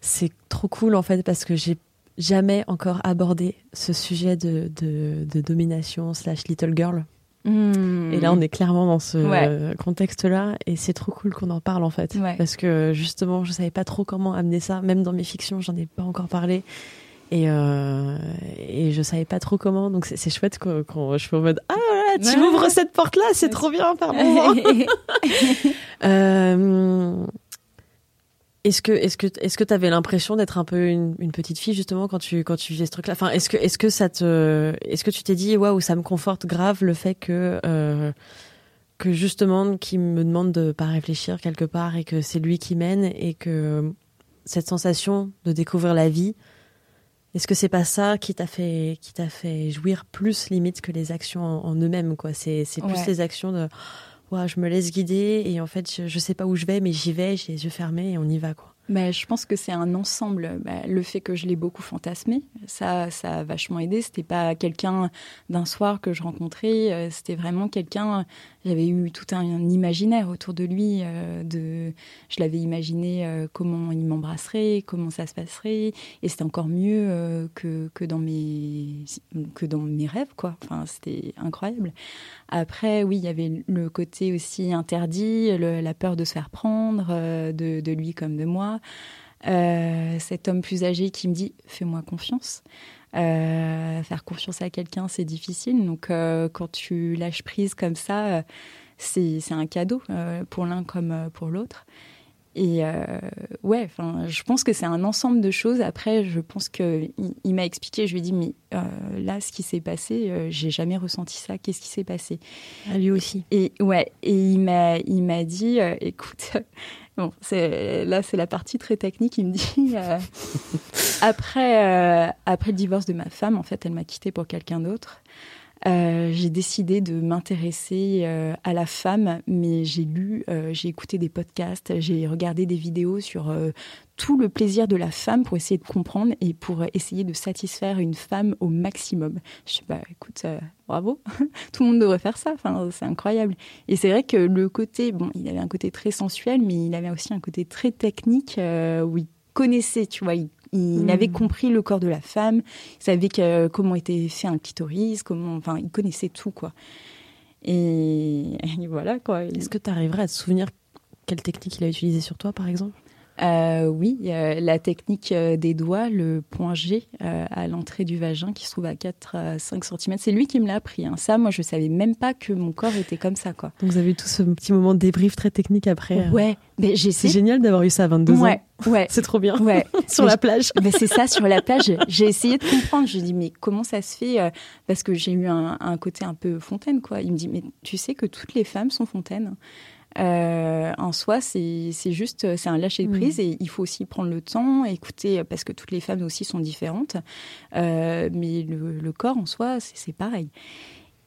[0.00, 1.76] c'est trop cool en fait parce que j'ai
[2.16, 7.04] jamais encore abordé ce sujet de, de, domination slash little girl.
[7.44, 8.14] Hmm.
[8.14, 11.84] Et là, on est clairement dans ce contexte-là, et c'est trop cool qu'on en parle
[11.84, 15.24] en fait, parce que justement, je savais pas trop comment amener ça, même dans mes
[15.24, 16.62] fictions, j'en ai pas encore parlé,
[17.30, 18.16] et, euh,
[18.56, 21.95] et je savais pas trop comment, donc c'est chouette quand je suis en mode ah
[22.18, 24.54] tu m'ouvres cette porte là, c'est trop bien, pardon.
[26.04, 27.26] euh,
[28.66, 31.58] est-ce que est-ce que est-ce que tu avais l'impression d'être un peu une, une, petite
[31.58, 33.12] fille justement quand tu quand tu vivais ce truc-là?
[33.12, 36.02] Enfin, est-ce que est-ce que ça te est-ce que tu t'es dit waouh ça me
[36.02, 38.12] conforte grave le fait que euh,
[38.98, 42.74] que justement qui me demande de pas réfléchir quelque part et que c'est lui qui
[42.74, 43.92] mène et que
[44.44, 46.34] cette sensation de découvrir la vie
[47.36, 50.90] est-ce que c'est pas ça qui t'a fait, qui t'a fait jouir plus limite que
[50.90, 52.32] les actions en, eux-mêmes, quoi?
[52.32, 53.68] C'est, c'est plus les actions de,
[54.30, 56.80] ouais, je me laisse guider et en fait, je, je sais pas où je vais,
[56.80, 58.74] mais j'y vais, j'ai les yeux fermés et on y va, quoi.
[58.88, 60.60] bah, Je pense que c'est un ensemble.
[60.64, 64.00] Bah, le fait que je l'ai beaucoup fantasmé, ça, ça a vachement aidé.
[64.00, 65.10] C'était pas quelqu'un
[65.50, 68.24] d'un soir que je rencontrais, euh, c'était vraiment quelqu'un.
[68.66, 71.00] J'avais eu tout un, imaginaire autour de lui.
[71.02, 71.94] Euh, de,
[72.28, 77.48] je l'avais imaginé euh, comment il m'embrasserait, comment ça se passerait, et c'était encore mieux
[77.54, 79.04] que, que, dans mes,
[79.54, 80.34] que dans mes rêves.
[80.36, 80.56] Quoi.
[80.64, 81.92] Enfin, c'était incroyable.
[82.48, 87.06] Après, oui, il y avait le côté aussi interdit, la peur de se faire prendre,
[87.52, 88.80] de, de lui comme de moi.
[89.46, 92.62] Euh, cet homme plus âgé qui me dit fais-moi confiance.
[93.16, 95.84] Euh, faire confiance à quelqu'un, c'est difficile.
[95.86, 98.44] Donc, euh, quand tu lâches prise comme ça,
[98.98, 100.02] c'est un cadeau
[100.50, 101.86] pour l'un comme pour l'autre.
[102.58, 102.82] Et
[103.62, 105.82] ouais, enfin, je pense que c'est un ensemble de choses.
[105.82, 107.06] Après, je pense que
[107.44, 108.06] il, m'a expliqué.
[108.06, 108.54] Je lui ai dit, mais
[109.18, 111.58] là, ce qui s'est passé, j'ai jamais ressenti ça.
[111.58, 112.40] Qu'est-ce qui s'est passé?
[112.90, 113.44] À lui aussi.
[113.50, 116.52] Et ouais, et il m'a, il m'a dit, écoute.
[117.16, 119.38] Bon, là, c'est la partie très technique.
[119.38, 120.18] Il me dit euh,
[121.22, 124.80] après, euh, après le divorce de ma femme, en fait, elle m'a quitté pour quelqu'un
[124.80, 125.22] d'autre.
[125.86, 128.24] Euh, j'ai décidé de m'intéresser
[128.64, 133.54] à la femme, mais j'ai lu, j'ai écouté des podcasts, j'ai regardé des vidéos sur
[134.16, 137.98] tout le plaisir de la femme pour essayer de comprendre et pour essayer de satisfaire
[137.98, 139.40] une femme au maximum.
[139.66, 140.44] Je sais pas, écoute,
[140.88, 141.20] bravo,
[141.72, 142.52] tout le monde devrait faire ça.
[142.54, 143.54] Enfin, c'est incroyable.
[143.88, 146.94] Et c'est vrai que le côté, bon, il avait un côté très sensuel, mais il
[146.94, 151.10] avait aussi un côté très technique où il connaissait, tu vois, il il hmm.
[151.10, 152.62] avait compris le corps de la femme,
[153.00, 156.72] il savait que, comment était fait un clitoris, comment, enfin, il connaissait tout, quoi.
[157.64, 159.44] Et, voilà, quoi.
[159.44, 160.68] Est-ce que tu arriverais à te souvenir
[161.26, 162.98] quelle technique il a utilisée sur toi, par exemple?
[163.42, 168.52] Euh, oui, la technique euh, des doigts, le point G euh, à l'entrée du vagin
[168.52, 170.16] qui se trouve à 4 à 5 cm.
[170.18, 171.06] C'est lui qui me l'a appris.
[171.06, 171.14] Hein.
[171.16, 173.52] Ça, moi, je savais même pas que mon corps était comme ça.
[173.52, 173.72] Quoi.
[173.80, 176.28] Donc, vous avez eu tout ce petit moment de débrief très technique après.
[176.30, 178.90] Ouais, mais j'ai C'est génial d'avoir eu ça à 22 ouais, ans.
[178.90, 179.58] Ouais, c'est trop bien.
[179.60, 179.84] Ouais.
[180.08, 180.72] sur la plage.
[180.82, 181.92] Mais c'est ça, sur la plage.
[182.08, 183.06] J'ai essayé de comprendre.
[183.06, 184.52] Je dis mais comment ça se fait
[184.86, 187.20] Parce que j'ai eu un, un, côté un peu fontaine, quoi.
[187.20, 189.56] Il me dit mais tu sais que toutes les femmes sont fontaines.
[190.18, 193.42] Euh, en soi, c'est juste, c'est un lâcher prise mm.
[193.42, 196.60] et il faut aussi prendre le temps, écouter, parce que toutes les femmes aussi sont
[196.60, 197.16] différentes.
[197.74, 200.48] Euh, mais le, corps en soi, c'est pareil.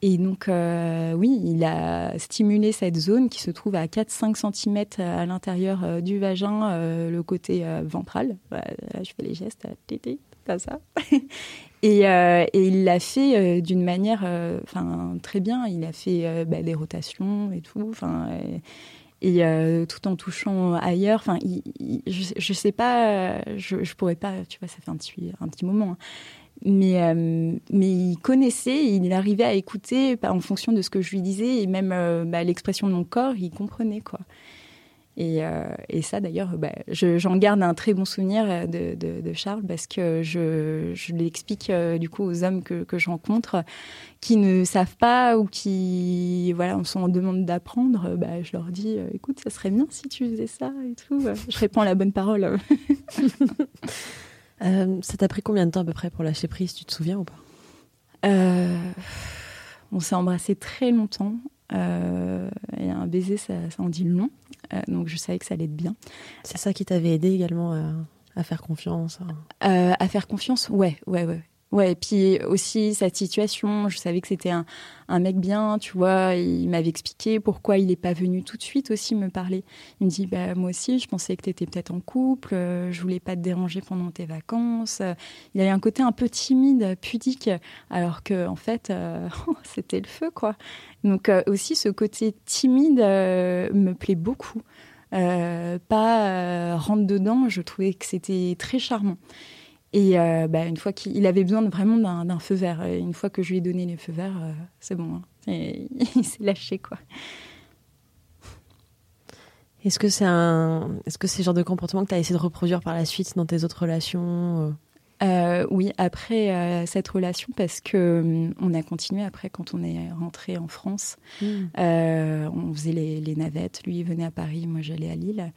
[0.02, 5.06] Et donc, euh, oui, il a stimulé cette zone qui se trouve à 4-5 cm
[5.06, 8.38] à l'intérieur du vagin, le côté ventral.
[8.52, 8.64] Là,
[9.04, 10.80] je fais les gestes, tété, comme ça.
[11.82, 14.26] Et, et, il l'a fait d'une manière,
[14.64, 15.66] enfin très bien.
[15.68, 17.88] Il a fait bah, des rotations et tout.
[17.90, 18.28] Enfin,
[19.22, 19.42] et
[19.88, 21.20] tout en touchant ailleurs.
[21.20, 21.40] Enfin,
[22.08, 25.48] je, je sais pas, je, je pourrais pas, tu vois, ça fait un petit, un
[25.48, 25.92] petit moment.
[25.92, 25.98] Hein.
[26.66, 27.16] Mais,
[27.72, 31.62] mais il connaissait, il arrivait à écouter en fonction de ce que je lui disais
[31.62, 31.90] et même
[32.30, 34.20] bah, l'expression de mon corps, il comprenait quoi.
[35.20, 39.20] Et, euh, et ça, d'ailleurs, bah, j'en garde un très bon souvenir euh, de, de,
[39.20, 43.10] de Charles parce que je, je l'explique euh, du coup aux hommes que, que je
[43.10, 43.66] rencontre
[44.22, 48.16] qui ne savent pas ou qui voilà, on sont en demande d'apprendre.
[48.16, 51.20] Bah, je leur dis, écoute, ça serait bien si tu faisais ça et tout.
[51.50, 52.58] Je réponds la bonne parole.
[55.02, 56.74] ça t'a pris combien de temps à peu près pour lâcher prise?
[56.74, 58.30] Tu te souviens ou pas?
[59.92, 61.36] On s'est embrassé très longtemps.
[61.74, 64.30] Euh, et un baiser, ça, ça en dit long.
[64.74, 65.96] Euh, donc je savais que ça allait être bien.
[66.44, 67.74] C'est ça qui t'avait aidé également
[68.36, 69.20] à, faire confiance
[69.64, 71.44] euh, À faire confiance, ouais, ouais, ouais.
[71.72, 74.66] Ouais, et puis aussi cette situation, je savais que c'était un,
[75.08, 78.64] un, mec bien, tu vois, il m'avait expliqué pourquoi il n'est pas venu tout de
[78.64, 79.64] suite aussi me parler.
[80.00, 82.92] Il me dit, bah, moi aussi, je pensais que tu étais peut-être en couple, euh,
[82.92, 85.04] je voulais pas te déranger pendant tes vacances.
[85.54, 87.52] Il avait un côté un peu timide, pudique,
[87.92, 89.30] alors que en fait, euh,
[89.64, 90.56] c'était le feu, quoi.
[91.04, 94.64] Donc euh, aussi, ce côté timide me plaît beaucoup.
[95.12, 99.18] pas rentre dedans, je trouvais que c'était très charmant.
[99.92, 102.84] Et euh, bah, une fois qu'il avait besoin vraiment d'un feu vert.
[102.84, 105.16] Et une fois que je lui ai donné les feux verts, euh, c'est bon.
[105.16, 105.22] Hein.
[106.16, 106.98] il s'est lâché, quoi.
[109.86, 112.36] Est-ce que c'est un, est-ce que c'est le genre de comportement que tu as essayé
[112.36, 114.76] de reproduire par la suite dans tes autres relations
[115.22, 115.66] euh?
[115.72, 120.58] Oui, après cette relation, parce que hum, on a continué après quand on est rentré
[120.58, 121.18] en France.
[121.42, 121.68] Mmh.
[121.78, 123.82] on faisait les, les, navettes.
[123.86, 125.52] Lui, il venait à Paris, moi j'allais à Lille.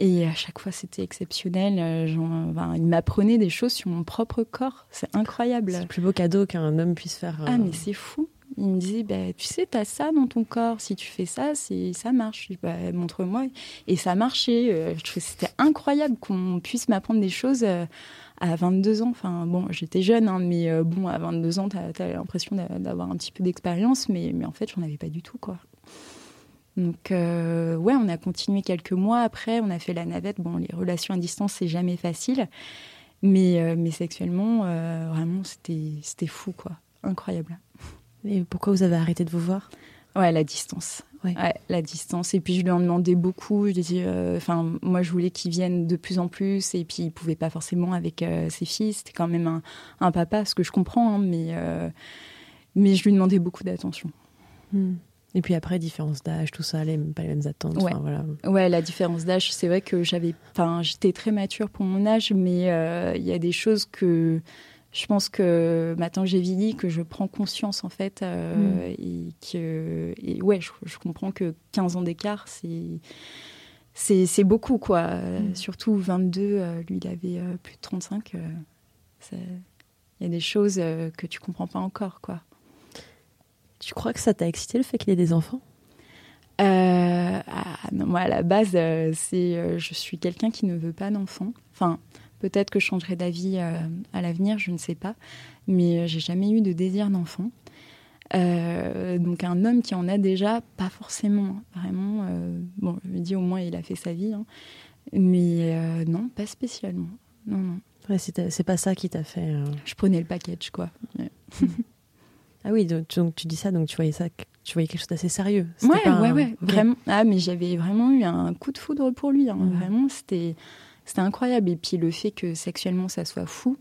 [0.00, 1.78] Et à chaque fois, c'était exceptionnel.
[1.78, 4.86] Euh, il m'apprenait des choses sur mon propre corps.
[4.90, 5.72] C'est incroyable.
[5.72, 7.40] C'est le plus beau cadeau qu'un homme puisse faire.
[7.46, 8.28] Ah, mais c'est fou.
[8.56, 10.80] Il me disait, bah, tu sais, tu as ça dans ton corps.
[10.80, 12.44] Si tu fais ça, ça marche.
[12.44, 13.46] Je dis, bah, montre-moi.
[13.88, 14.72] Et ça marchait.
[14.72, 17.84] Euh, je trouvais c'était incroyable qu'on puisse m'apprendre des choses euh,
[18.40, 19.10] à 22 ans.
[19.10, 23.16] Enfin, bon, j'étais jeune, hein, mais bon, à 22 ans, tu as, l'impression d'avoir un
[23.16, 24.08] petit peu d'expérience.
[24.08, 25.58] Mais, mais en fait, j'en avais pas du tout, quoi.
[26.78, 30.40] Donc, ouais, on a continué quelques mois après, on a fait la navette.
[30.40, 32.48] Bon, les relations à distance, c'est jamais facile.
[33.20, 34.58] Mais, mais sexuellement,
[35.12, 36.72] vraiment, c'était fou, quoi.
[37.02, 37.58] Incroyable.
[38.24, 39.70] Et pourquoi vous avez arrêté de vous voir?
[40.16, 41.02] Ouais, la distance.
[41.24, 41.34] Ouais.
[41.68, 42.34] la distance.
[42.34, 43.66] Et puis je lui en demandais beaucoup.
[43.66, 46.74] Je dis, euh, enfin, moi je voulais qu'il vienne de plus en plus.
[46.74, 48.98] Et puis il pouvait pas forcément avec euh, ses fils.
[48.98, 49.62] C'était quand même un,
[50.00, 51.14] un, papa, ce que je comprends.
[51.14, 51.88] Hein, mais euh,
[52.74, 54.10] mais je lui demandais beaucoup d'attention.
[54.72, 54.94] Hmm.
[55.38, 57.80] Et puis après, différence d'âge, tout ça, les, pas les mêmes attentes.
[57.80, 58.24] Ouais, voilà.
[58.44, 62.32] ouais la différence d'âge, c'est vrai que j'avais, enfin, j'étais très mature pour mon âge,
[62.32, 62.62] mais
[63.16, 64.40] il y a des choses que
[64.92, 68.94] je pense que maintenant que j'ai vieilli, que je prends conscience en fait, euh, mm.
[68.98, 73.00] et que et ouais, je, comprends que 15 ans d'écart, c'est
[73.94, 75.16] c'est beaucoup quoi.
[75.16, 75.54] Mm.
[75.54, 78.32] Surtout 22, euh, lui il avait euh, plus de 35.
[79.32, 79.38] Il
[80.20, 82.40] y a des choses que tu comprends pas encore quoi.
[83.78, 85.60] Tu crois que ça t'a excité le fait qu'il ait des enfants?
[86.60, 87.42] Ah,
[87.92, 91.52] non, moi à la base, c'est je suis quelqu'un qui ne veut pas d'enfants.
[91.72, 92.00] Enfin,
[92.38, 93.78] Peut-être que je changerai d'avis euh,
[94.12, 95.14] à l'avenir, je ne sais pas.
[95.66, 97.50] Mais euh, j'ai jamais eu de désir d'enfant.
[98.34, 102.26] Euh, donc un homme qui en a déjà, pas forcément, vraiment.
[102.76, 104.44] bon, je me dis au moins il a fait sa vie, hein.
[105.14, 107.08] mais non, pas spécialement.
[107.46, 107.80] Non, non.
[108.10, 109.54] Ouais, c'est pas ça qui t'a fait.
[109.86, 110.90] Je prenais le package, quoi.
[112.68, 114.26] ah oui, donc, tu dis ça, donc tu voyais ça,
[114.62, 115.66] tu voyais quelque chose d'assez sérieux.
[115.82, 116.96] Ouais, ouais, ouais, vraiment.
[117.06, 119.48] Ah, mais j'avais vraiment eu un coup de foudre pour lui.
[119.48, 119.56] Hein.
[119.72, 120.54] Vraiment, c'était
[121.06, 121.70] c'était incroyable.
[121.70, 123.78] Et puis le fait que sexuellement ça soit fou,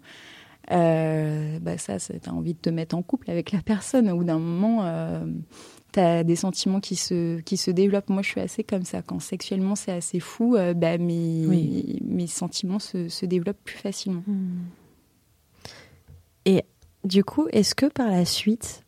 [0.71, 4.09] euh, bah ça, t'as envie de te mettre en couple avec la personne.
[4.09, 5.25] Au bout d'un moment, euh,
[5.91, 8.09] t'as des sentiments qui se, qui se développent.
[8.09, 9.01] Moi, je suis assez comme ça.
[9.01, 14.23] Quand sexuellement c'est assez fou, euh, bah, mes, mes sentiments se, se, développent plus facilement.
[16.45, 16.63] Et
[17.07, 18.83] du coup, est-ce que par la suite,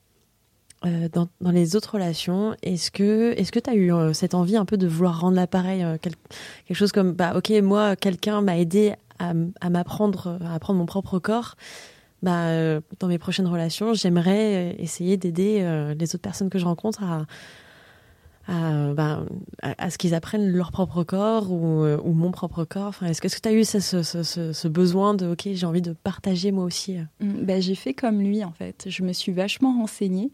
[0.86, 4.56] euh, dans, dans, les autres relations, est-ce que est-ce tu as eu euh, cette envie
[4.56, 8.58] un peu de vouloir rendre l'appareil euh, quelque chose comme bah ok moi quelqu'un m'a
[8.58, 11.56] aidé à, à m'apprendre à apprendre mon propre corps
[12.24, 15.60] bah dans mes prochaines relations j'aimerais essayer d'aider
[15.98, 17.26] les autres personnes que je rencontre à
[18.50, 19.26] à, bah,
[19.62, 23.28] à, ce qu'ils apprennent leur propre corps ou, ou mon propre corps enfin, Est-ce que
[23.28, 27.60] tu as eu ce, besoin de, ok, j'ai envie de partager moi aussi mmh, bah,
[27.60, 28.86] J'ai fait comme lui, en fait.
[28.88, 30.32] Je me suis vachement renseignée.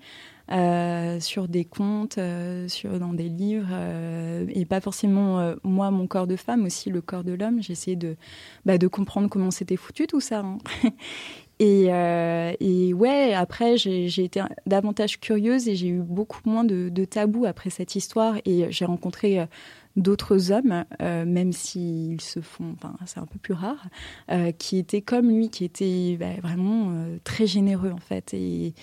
[0.52, 2.68] Euh, sur des contes, euh,
[3.00, 7.24] dans des livres, euh, et pas forcément moi, mon corps de femme, aussi le corps
[7.24, 7.64] de l'homme.
[7.64, 8.16] J'ai essayé de,
[8.64, 10.42] bah, comprendre comment c'était foutu tout ça.
[10.42, 10.60] Hein.
[11.60, 11.86] Et,
[12.60, 17.46] et, ouais, après, j'ai été davantage curieuse et j'ai eu beaucoup moins de, de tabous
[17.46, 18.36] après cette histoire.
[18.46, 19.48] Et j'ai rencontré
[19.96, 23.88] d'autres hommes, euh, même s'ils se font, enfin c'est un peu plus rare,
[24.32, 28.74] euh, qui étaient comme lui, qui étaient bah, vraiment euh, très généreux en fait et,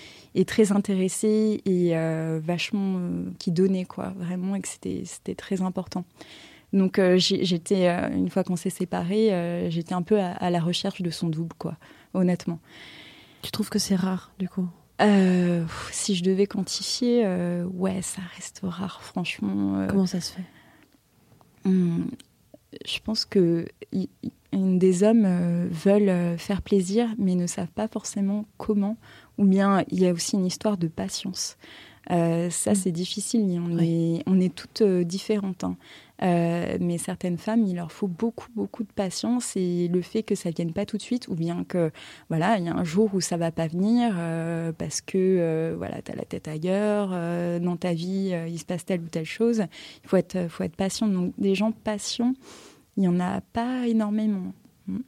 [0.46, 1.94] très intéressés et
[2.40, 3.00] vachement
[3.38, 6.04] qui donnaient quoi, vraiment et que c'était très important.
[6.72, 11.28] Donc j'étais une fois qu'on s'est séparés, j'étais un peu à, la recherche de son
[11.28, 11.76] double quoi,
[12.14, 12.60] honnêtement.
[13.42, 14.66] Tu trouves que c'est rare du coup?
[15.90, 17.26] Si je devais quantifier,
[17.74, 19.86] ouais, ça reste rare franchement.
[19.88, 20.44] Comment ça se fait?
[21.64, 22.10] Hum,
[22.86, 23.66] je pense que
[24.52, 28.96] des hommes euh, veulent euh, faire plaisir, mais ne savent pas forcément comment.
[29.38, 31.56] Ou bien il y a aussi une histoire de patience.
[32.10, 32.74] Euh, ça, mm.
[32.74, 33.60] c'est difficile.
[33.64, 35.64] On, est, on est toutes différentes.
[35.64, 35.76] Hein.
[36.22, 40.34] Euh, mais certaines femmes, il leur faut beaucoup, beaucoup de patience et le fait que
[40.34, 41.90] ça vienne pas tout de suite, ou bien que
[42.28, 45.74] voilà, il y a un jour où ça va pas venir euh, parce que euh,
[45.76, 47.10] voilà, tu as la tête ailleurs,
[47.60, 49.64] dans ta vie, il se passe telle ou telle chose.
[50.04, 51.08] Il faut être, faut être patient.
[51.08, 52.34] Donc, des gens patients,
[52.96, 54.52] il y en a pas énormément.
[54.86, 54.98] Hmm.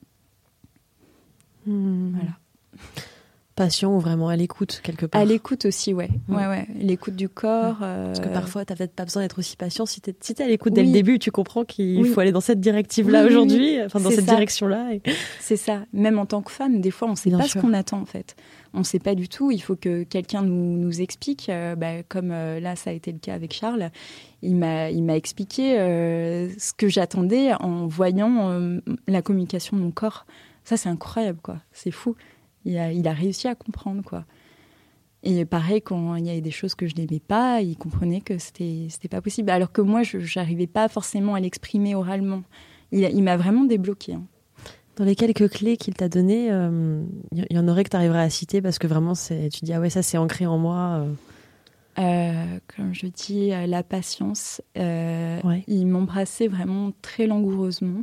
[1.67, 2.11] Hmm.
[2.13, 2.33] Voilà
[3.55, 6.11] passion ou vraiment à l'écoute quelque part À l'écoute aussi, ouais.
[6.29, 6.67] ouais, ouais.
[6.77, 7.79] L'écoute du corps.
[7.79, 9.87] Parce que parfois, tu n'as peut-être pas besoin d'être aussi patient.
[9.87, 12.41] Si tu es, si à l'écoute dès le début, tu comprends qu'il faut aller dans
[12.41, 14.91] cette directive-là aujourd'hui, enfin dans cette direction-là.
[15.41, 15.85] C'est ça.
[15.93, 18.07] Même en tant que femme, des fois, on ne sait pas ce qu'on attend en
[18.07, 18.37] fait.
[18.75, 19.53] On ne sait pas du tout.
[19.53, 21.49] Il faut que quelqu'un nous, nous explique.
[21.49, 23.91] Euh, bah, comme euh, là, ça a été le cas avec Charles.
[24.43, 29.91] Il m'a, il m'a expliqué euh, ce que j'attendais en voyant la communication de mon
[29.93, 30.27] corps.
[30.65, 31.59] Ça, c'est incroyable, quoi.
[31.73, 32.17] C'est fou
[32.65, 34.25] il a, il a réussi à comprendre, quoi.
[35.27, 38.37] Et pareil, quand il y avait des choses que je n'aimais pas, il comprenait que
[38.37, 39.49] c'était c'était pas possible.
[39.51, 42.43] Alors que moi, je n'arrivais pas forcément à l'exprimer oralement.
[42.93, 44.13] Il, il m'a vraiment débloqué.
[44.13, 44.25] Hein.
[44.97, 48.23] Dans les quelques clés qu'il t'a données, il euh, y, en aurait que tu arriverais
[48.23, 51.01] à citer parce que vraiment, c'est tu dis ah ouais ça c'est ancré en moi.
[51.01, 51.13] Euh.
[51.99, 54.61] Euh, comme je dis, la patience.
[54.77, 58.03] Il m'embrassait vraiment très langoureusement.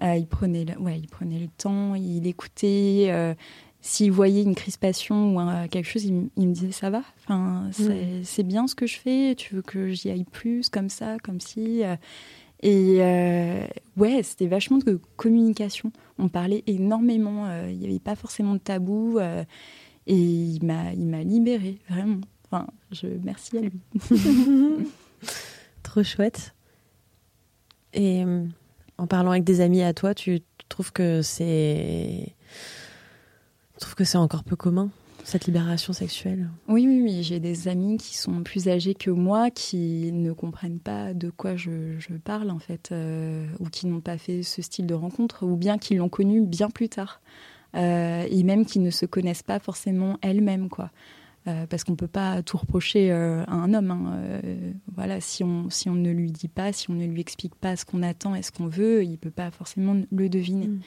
[0.00, 3.36] il prenait, le, ouais, il prenait le temps, il écoutait
[3.82, 7.02] s'il voyait une crispation ou quelque chose, il, me disait ça va.
[7.18, 7.70] Enfin,
[8.22, 9.34] c'est bien ce que je fais.
[9.36, 11.82] Tu veux que j'y aille plus, comme ça, comme si.
[12.62, 13.66] Et euh,
[13.96, 15.92] ouais, c'était vachement de communication.
[16.18, 17.46] On parlait énormément.
[17.46, 19.18] Euh, il n'y avait pas forcément de tabou.
[19.18, 19.44] Euh,
[20.06, 22.20] et il m'a, il m'a libérée, vraiment.
[22.50, 23.80] Enfin, je merci à lui.
[25.82, 26.54] Trop chouette.
[27.94, 28.24] Et
[28.98, 32.34] en parlant avec des amis à toi, tu trouves que c'est,
[33.80, 34.90] tu trouves que c'est encore peu commun
[35.24, 36.50] cette libération sexuelle?
[36.68, 37.22] Oui, oui, oui.
[37.22, 41.56] J'ai des amis qui sont plus âgés que moi, qui ne comprennent pas de quoi
[41.56, 41.70] je,
[42.24, 45.78] parle, en fait, euh, ou qui n'ont pas fait ce style de rencontre, ou bien
[45.78, 47.20] qui l'ont connu bien plus tard.
[47.76, 50.90] Euh, et même qui ne se connaissent pas forcément elles-mêmes, quoi.
[51.46, 53.90] Euh, parce qu'on ne peut pas tout reprocher à un homme.
[53.90, 54.20] Hein.
[54.94, 57.76] voilà, si on, si on ne lui dit pas, si on ne lui explique pas
[57.76, 60.66] ce qu'on attend et ce qu'on veut, il ne peut pas forcément le deviner.
[60.66, 60.80] Mm.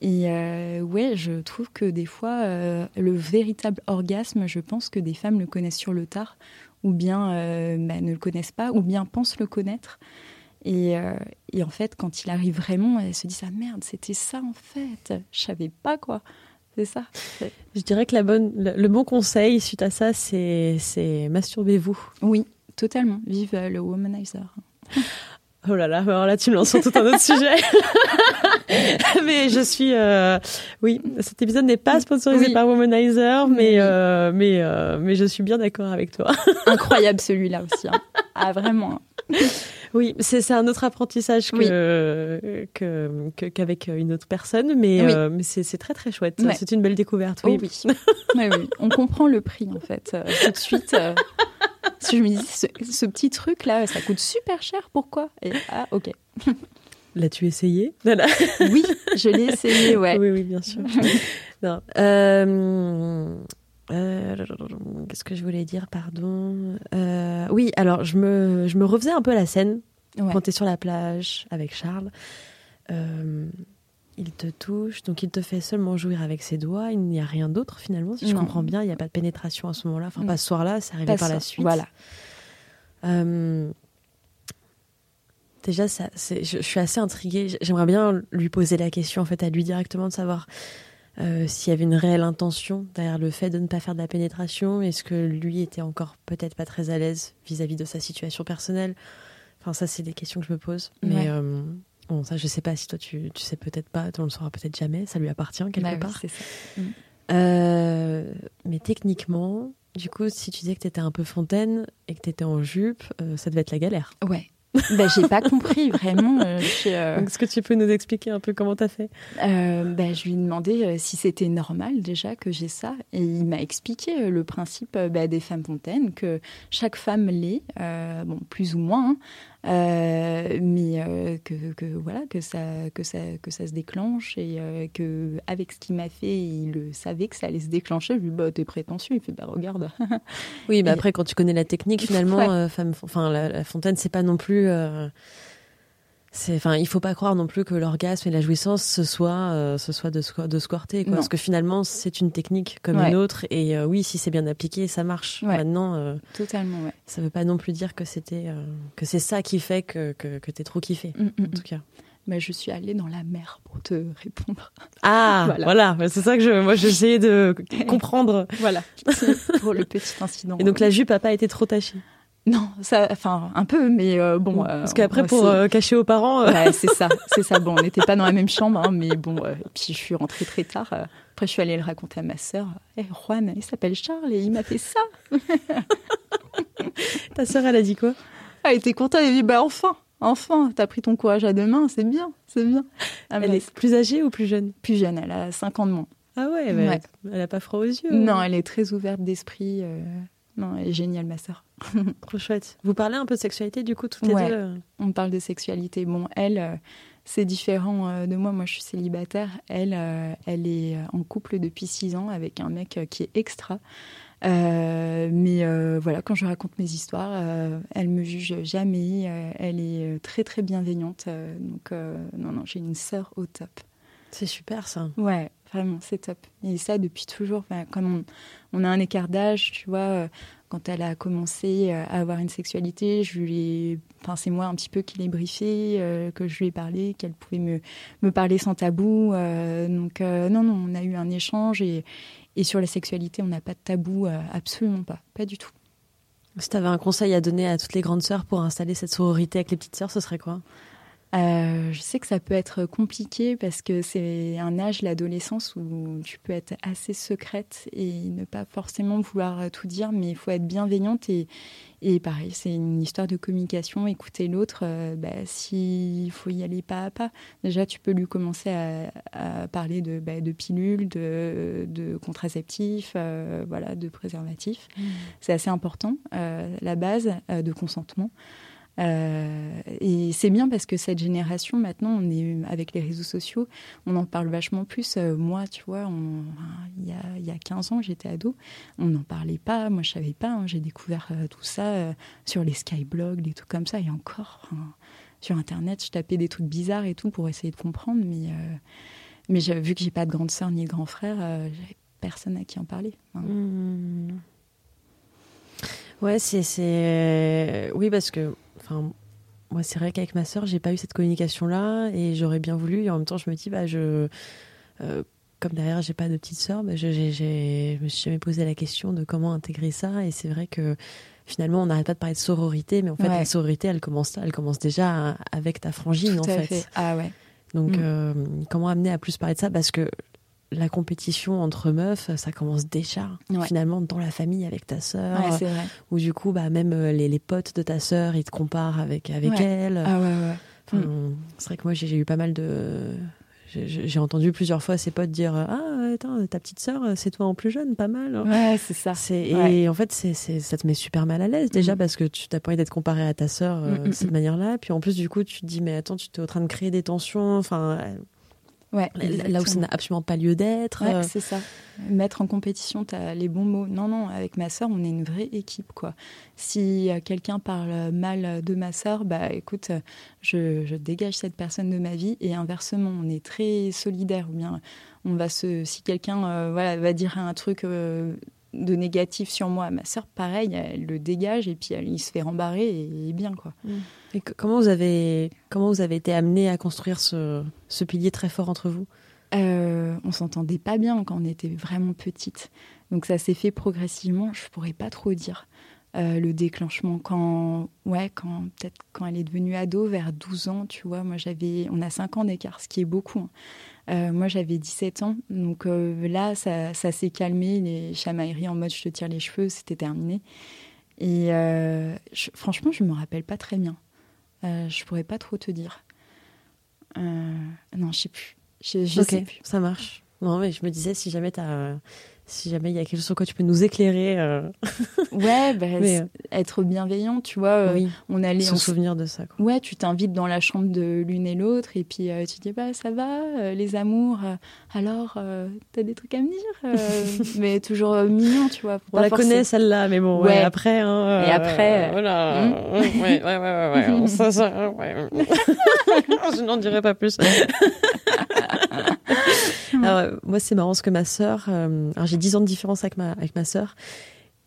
[0.00, 4.98] Et euh, ouais, je trouve que des fois, euh, le véritable orgasme, je pense que
[4.98, 6.38] des femmes le connaissent sur le tard,
[6.82, 9.98] ou bien euh, bah, ne le connaissent pas, ou bien pensent le connaître.
[10.64, 10.94] Et,
[11.54, 14.52] et, en fait, quand il arrive vraiment, elles se disent Ah merde, c'était ça en
[14.52, 16.20] fait, je savais pas quoi.
[16.76, 17.06] C'est ça.
[17.74, 20.78] Je dirais que la bonne, le, bon conseil suite à ça, c'est
[21.30, 21.98] masturbez-vous.
[22.20, 22.44] Oui,
[22.76, 23.22] totalement.
[23.26, 24.54] Vive le womanizer.
[25.68, 27.56] Oh là là, alors là tu me lances sur tout un autre sujet.
[29.24, 30.38] mais je suis, euh,
[30.80, 35.42] oui, cet épisode n'est pas sponsorisé par Womanizer, mais euh, mais euh, mais je suis
[35.42, 36.32] bien d'accord avec toi.
[36.66, 37.88] Incroyable celui-là aussi.
[37.88, 38.00] Hein.
[38.34, 39.02] Ah vraiment.
[39.92, 42.66] Oui, c'est un autre apprentissage que
[43.54, 46.40] qu'avec une autre personne, mais mais c'est très très chouette.
[46.54, 47.42] C'est une belle découverte.
[47.44, 47.58] Oui.
[47.60, 47.90] Oh
[48.34, 48.48] oui.
[48.50, 48.70] oui.
[48.78, 50.96] On comprend le prix en fait tout de suite.
[51.98, 55.30] Si je me dis, ce, petit truc là, ça coûte super cher, pourquoi?
[55.42, 56.10] Et ah, ok.
[57.16, 57.94] L'as-tu essayé?
[58.04, 58.84] Oui,
[59.16, 60.16] je l'ai essayé, ouais.
[60.18, 60.82] Oui, oui, bien sûr.
[61.98, 63.36] Euh,
[63.90, 64.36] euh,
[65.08, 66.76] qu'est-ce que je voulais dire, pardon.
[66.94, 69.80] Euh, Oui, alors je me, je me refaisais un peu la scène
[70.16, 72.10] quand tu es sur la plage avec Charles
[74.16, 77.24] il te touche, donc il te fait seulement jouir avec ses doigts, il n'y a
[77.24, 79.86] rien d'autre finalement, si je comprends bien, il n'y a pas de pénétration à ce
[79.88, 81.62] moment-là, enfin pas ce soir-là, c'est arrivé par la suite.
[81.62, 81.86] Voilà.
[83.04, 83.72] Euh,
[85.62, 89.42] déjà, ça, je, je, suis assez intriguée, j'aimerais bien lui poser la question en fait
[89.42, 90.46] à lui directement de savoir
[91.18, 94.00] euh, s'il y avait une réelle intention derrière le fait de ne pas faire de
[94.00, 98.00] la pénétration, est-ce que lui était encore peut-être pas très à l'aise vis-à-vis de sa
[98.00, 98.94] situation personnelle?
[99.60, 100.92] Enfin, ça, c'est des questions que je me pose.
[101.02, 101.62] Mais euh,
[102.10, 104.50] Bon, ça, je sais pas si toi, tu, tu sais peut-être pas, ne le sauras
[104.50, 106.20] peut-être jamais, ça lui appartient quelque bah part.
[106.76, 106.82] Mm.
[107.30, 108.32] Euh,
[108.64, 112.20] mais techniquement, du coup, si tu disais que tu étais un peu fontaine et que
[112.20, 114.10] tu étais en jupe, euh, ça devait être la galère.
[114.28, 114.50] Ouais.
[114.96, 116.40] bah, j'ai pas compris vraiment.
[116.40, 120.24] Euh, Est-ce que tu peux nous expliquer un peu comment tu as fait bah, Je
[120.24, 122.96] lui ai demandé si c'était normal déjà que j'ai ça.
[123.12, 128.40] Et il m'a expliqué le principe bah, des femmes fontaines, que chaque femme l'est, bon,
[128.48, 129.16] plus ou moins.
[129.66, 134.56] Euh, mais euh, que, que, voilà que ça que ça que ça se déclenche et
[134.58, 138.14] euh, que avec ce qu'il m'a fait il savait que ça allait se déclencher.
[138.14, 139.16] Je lui dis bah t'es prétentieux.
[139.16, 139.90] Il fait bah regarde.
[140.70, 144.08] Oui mais après quand tu connais la technique finalement femme enfin la, la fontaine c'est
[144.08, 144.66] pas non plus
[146.32, 149.30] c'est enfin il faut pas croire non plus que l'orgasme et la jouissance ce soit
[149.30, 153.16] euh, ce soit de de squirter quoi parce que finalement c'est une technique comme une
[153.16, 156.92] autre et euh, oui si c'est bien appliqué ça marche maintenant euh, totalement ouais.
[157.06, 158.46] ça veut pas non plus dire que c'était
[158.94, 161.60] que c'est ça qui fait que que, que t'es trop kiffé mm, mm, en tout
[161.60, 161.62] mm.
[161.62, 161.80] cas
[162.26, 164.72] mais je suis allée dans la mer pour te répondre.
[165.02, 165.96] Ah, voilà.
[166.08, 167.56] C'est ça que je, moi, j'essayais de
[167.88, 168.46] comprendre.
[168.60, 168.84] voilà.
[169.60, 170.56] pour le petit incident.
[170.58, 171.98] Et donc, la jupe a pas été trop tachée.
[172.46, 174.64] Non, ça, enfin un peu, mais euh, bon.
[174.64, 176.46] Euh, parce qu'après pour euh, cacher aux parents.
[176.46, 177.58] Ouais, c'est ça, c'est ça.
[177.58, 179.36] Bon, on n'était pas dans la même chambre, hein, mais bon.
[179.74, 180.88] puis je suis rentrée très tard.
[180.90, 182.66] après, je suis allée le raconter à ma sœur.
[182.96, 185.00] Eh, Juan, il s'appelle Charles et il m'a fait ça.
[187.34, 188.14] Ta sœur, elle a dit quoi?
[188.64, 189.20] Elle était contente.
[189.20, 192.32] Elle a dit bah enfin, enfin, t'as pris ton courage à deux mains, c'est bien,
[192.46, 192.86] c'est bien.
[193.28, 194.72] Ah, elle est plus âgée ou plus jeune?
[194.80, 196.06] Plus jeune, elle a 5 ans de moins.
[196.36, 197.00] Ah ouais, ouais.
[197.30, 198.10] elle a pas froid aux yeux.
[198.12, 199.82] Non, elle est très ouverte d'esprit.
[200.56, 201.64] Non, elle est géniale, ma sœur.
[202.20, 202.78] Trop chouette.
[202.84, 205.38] Vous parlez un peu de sexualité, du coup, toutes les deux euh On parle de
[205.38, 206.04] sexualité.
[206.04, 206.76] Bon, elle, euh,
[207.24, 208.52] c'est différent euh, de moi.
[208.52, 209.50] Moi, je suis célibataire.
[209.68, 209.94] Elle,
[210.46, 213.78] elle est en couple depuis six ans avec un mec qui est extra.
[214.42, 217.32] mais voilà, quand je raconte mes histoires,
[217.94, 219.52] elle me juge jamais.
[219.58, 221.28] elle est très très bienveillante.
[221.58, 223.80] donc non non, j'ai une sœur au top.
[224.30, 225.10] C'est super ça.
[225.16, 226.38] Ouais, Vraiment, c'est top.
[226.64, 227.64] Et ça depuis toujours.
[227.90, 228.24] Comme
[228.72, 230.28] on, a un écart d'âge, tu vois, euh,
[230.68, 234.74] quand elle a commencé euh, à avoir une sexualité, je lui enfin, c'est moi un
[234.74, 237.80] petit peu qui l'ai briefé, euh, que je lui ai parlé, qu'elle pouvait me,
[238.22, 239.32] me parler sans tabou.
[239.32, 242.04] donc, non, non, on a eu un échange et,
[242.56, 245.70] et sur la sexualité, on n'a pas de tabou, absolument pas, pas du tout.
[246.58, 249.14] Si tu avais un conseil à donner à toutes les grandes sœurs pour installer cette
[249.14, 250.60] sororité avec les petites sœurs, ce serait quoi?
[251.32, 256.20] Euh, je sais que ça peut être compliqué parce que c'est un âge, l'adolescence, où
[256.24, 260.50] tu peux être assez secrète et ne pas forcément vouloir tout dire, mais il faut
[260.50, 261.46] être bienveillante et,
[262.02, 266.82] et pareil, c'est une histoire de communication, écouter l'autre, euh, bah, s'il faut y aller
[266.82, 267.30] pas à pas.
[267.62, 268.70] Déjà, tu peux lui commencer
[269.32, 274.88] à, parler de, bah, de pilules, de, de contraceptifs, euh, voilà, de préservatifs.
[274.96, 275.02] Mmh.
[275.40, 278.30] C'est assez important, la base de consentement.
[278.98, 283.68] Euh, et c'est bien parce que cette génération, maintenant, on est avec les réseaux sociaux,
[284.06, 285.16] on en parle vachement plus.
[285.16, 286.10] Euh, moi, tu vois,
[286.98, 288.54] il, y a, y a 15 ans, j'étais ado,
[288.98, 289.90] on n'en parlait pas.
[289.90, 290.50] Moi, je savais pas.
[290.50, 290.66] Hein.
[290.66, 292.14] J'ai découvert euh, tout ça
[292.44, 294.00] sur les skyblogs, des trucs comme ça.
[294.00, 294.68] Et encore,
[295.40, 298.22] sur Internet, je tapais des trucs bizarres et tout pour essayer de comprendre.
[298.24, 298.50] Mais,
[299.48, 302.64] mais vu que j'ai pas de grande sœur ni de grand frère, j'avais personne à
[302.64, 303.14] qui en parler.
[303.34, 303.40] Hein.
[303.40, 304.40] Mmh.
[306.38, 307.90] C'est.
[307.94, 308.54] Oui, parce que
[308.90, 309.12] Enfin,
[309.70, 313.04] moi, c'est vrai qu'avec ma sœur, j'ai pas eu cette communication-là et j'aurais bien voulu.
[313.04, 314.28] Et en même temps, je me dis, bah, je.
[315.00, 315.22] Euh,
[315.60, 319.12] comme derrière, j'ai pas de petite sœur, bah, je, me suis jamais posé la question
[319.12, 320.24] de comment intégrer ça.
[320.24, 320.96] Et c'est vrai que
[321.46, 324.36] finalement, on n'arrête pas de parler de sororité, mais en fait, la sororité, elle commence,
[324.38, 326.88] elle commence déjà avec ta frangine, en fait.
[326.94, 327.30] Ah ouais.
[327.74, 328.00] Donc, mm.
[328.02, 328.34] euh,
[328.70, 329.70] comment amener à plus parler de ça?
[329.70, 330.10] Parce que
[330.72, 333.28] la compétition entre meufs, ça commence déjà
[333.64, 335.40] finalement dans la famille avec ta sœur.
[335.60, 335.68] Ouais.
[336.10, 339.00] Ou du coup, bah, même euh, les, les, potes de ta sœur, ils te comparent
[339.00, 340.02] avec, avec elle.
[340.04, 340.98] Ah ouais, ouais.
[340.98, 341.36] Mm.
[341.58, 343.14] C'est vrai que moi, j'ai eu pas mal de.
[343.72, 347.54] J'ai entendu plusieurs fois ses potes dire Ah, attends, ta petite sœur, c'est toi en
[347.54, 348.34] plus jeune, pas mal.
[348.34, 348.44] Hein.
[348.50, 349.12] Ouais, c'est ça.
[349.32, 351.98] Et en fait, c'est ça te met super mal à l'aise déjà mm.
[351.98, 354.32] parce que tu t'as pas envie d'être comparé à ta sœur euh, mm, de cette
[354.32, 354.78] manière-là.
[354.78, 356.66] Puis en plus, du coup, tu te dis Mais attends, tu es en train de
[356.66, 357.58] créer des tensions.
[357.58, 357.98] Enfin,
[358.92, 361.04] Ouais, là où ça n'a absolument pas lieu d'être.
[361.04, 361.58] Ouais, c'est ça.
[362.08, 363.86] Mettre en compétition, as les bons mots.
[363.86, 365.92] Non, non, avec ma sœur, on est une vraie équipe.
[365.92, 366.14] quoi.
[366.56, 369.92] Si euh, quelqu'un parle mal de ma sœur, bah écoute,
[370.40, 372.36] je, je, dégage cette personne de ma vie.
[372.40, 374.48] Et inversement, on est très solidaires.
[374.50, 374.80] Ou bien,
[375.24, 378.34] on va se, si quelqu'un euh, voilà, va dire un truc euh,
[378.72, 379.90] de négatif sur moi.
[379.90, 383.54] Ma sœur, pareil, elle le dégage et puis elle, il se fait rembarrer et, bien
[383.54, 383.72] quoi.
[383.84, 383.98] Mm.
[384.56, 388.68] Comment vous avez comment vous avez été amené à construire ce, ce, pilier très fort
[388.68, 389.06] entre vous?
[389.54, 392.70] Euh, On s'entendait pas bien quand on était vraiment petite,
[393.10, 394.52] donc ça s'est fait progressivement.
[394.52, 395.66] Je pourrais pas trop dire.
[396.16, 400.86] Euh, le déclenchement quand ouais quand peut-être quand elle est devenue ado vers 12 ans
[400.86, 403.48] tu vois moi j'avais on a 5 ans d'écart ce qui est beaucoup hein.
[404.10, 405.36] Euh, moi, j'avais 17 ans.
[405.50, 407.80] Donc euh, là, ça, s'est calmé.
[407.80, 410.40] Les chamailleries en mode je te tire les cheveux, c'était terminé.
[411.18, 411.50] Et
[412.54, 413.96] franchement, je ne me rappelle pas très bien.
[414.62, 416.04] Je pourrais pas trop te dire.
[417.16, 418.56] non, je sais plus.
[418.82, 419.60] Je, sais plus.
[419.62, 420.22] Ça marche.
[420.40, 421.98] Non, mais je me disais, si jamais tu as
[422.50, 424.38] si jamais il y a quelque chose sur quoi tu peux nous éclairer.
[424.38, 424.62] Euh.
[425.32, 427.68] Ouais, bah, euh, être bienveillant, tu vois.
[427.68, 428.60] Euh, oui, on allait.
[428.60, 429.44] Sans souvenir de ça.
[429.46, 429.64] Quoi.
[429.64, 432.92] Ouais, tu t'invites dans la chambre de l'une et l'autre et puis tu dis bah
[432.92, 434.40] ça va, les amours.
[434.92, 435.38] alors,
[435.92, 438.98] t'as des trucs à me dire, mais toujours mignon, tu vois.
[439.12, 440.58] On la connaît celle-là, mais bon, ouais.
[440.58, 441.00] après.
[441.00, 442.10] Hein, et après.
[442.10, 442.66] voilà.
[442.66, 443.20] Hmm.
[443.22, 444.26] ouais, ouais, ouais, ouais.
[444.26, 445.14] ça, ça, ouais.
[446.56, 447.38] Je n'en dirai pas plus.
[450.04, 453.16] Alors, moi, c'est marrant parce que ma sœur, euh, j'ai 10 ans de différence avec
[453.16, 453.96] ma, avec ma sœur,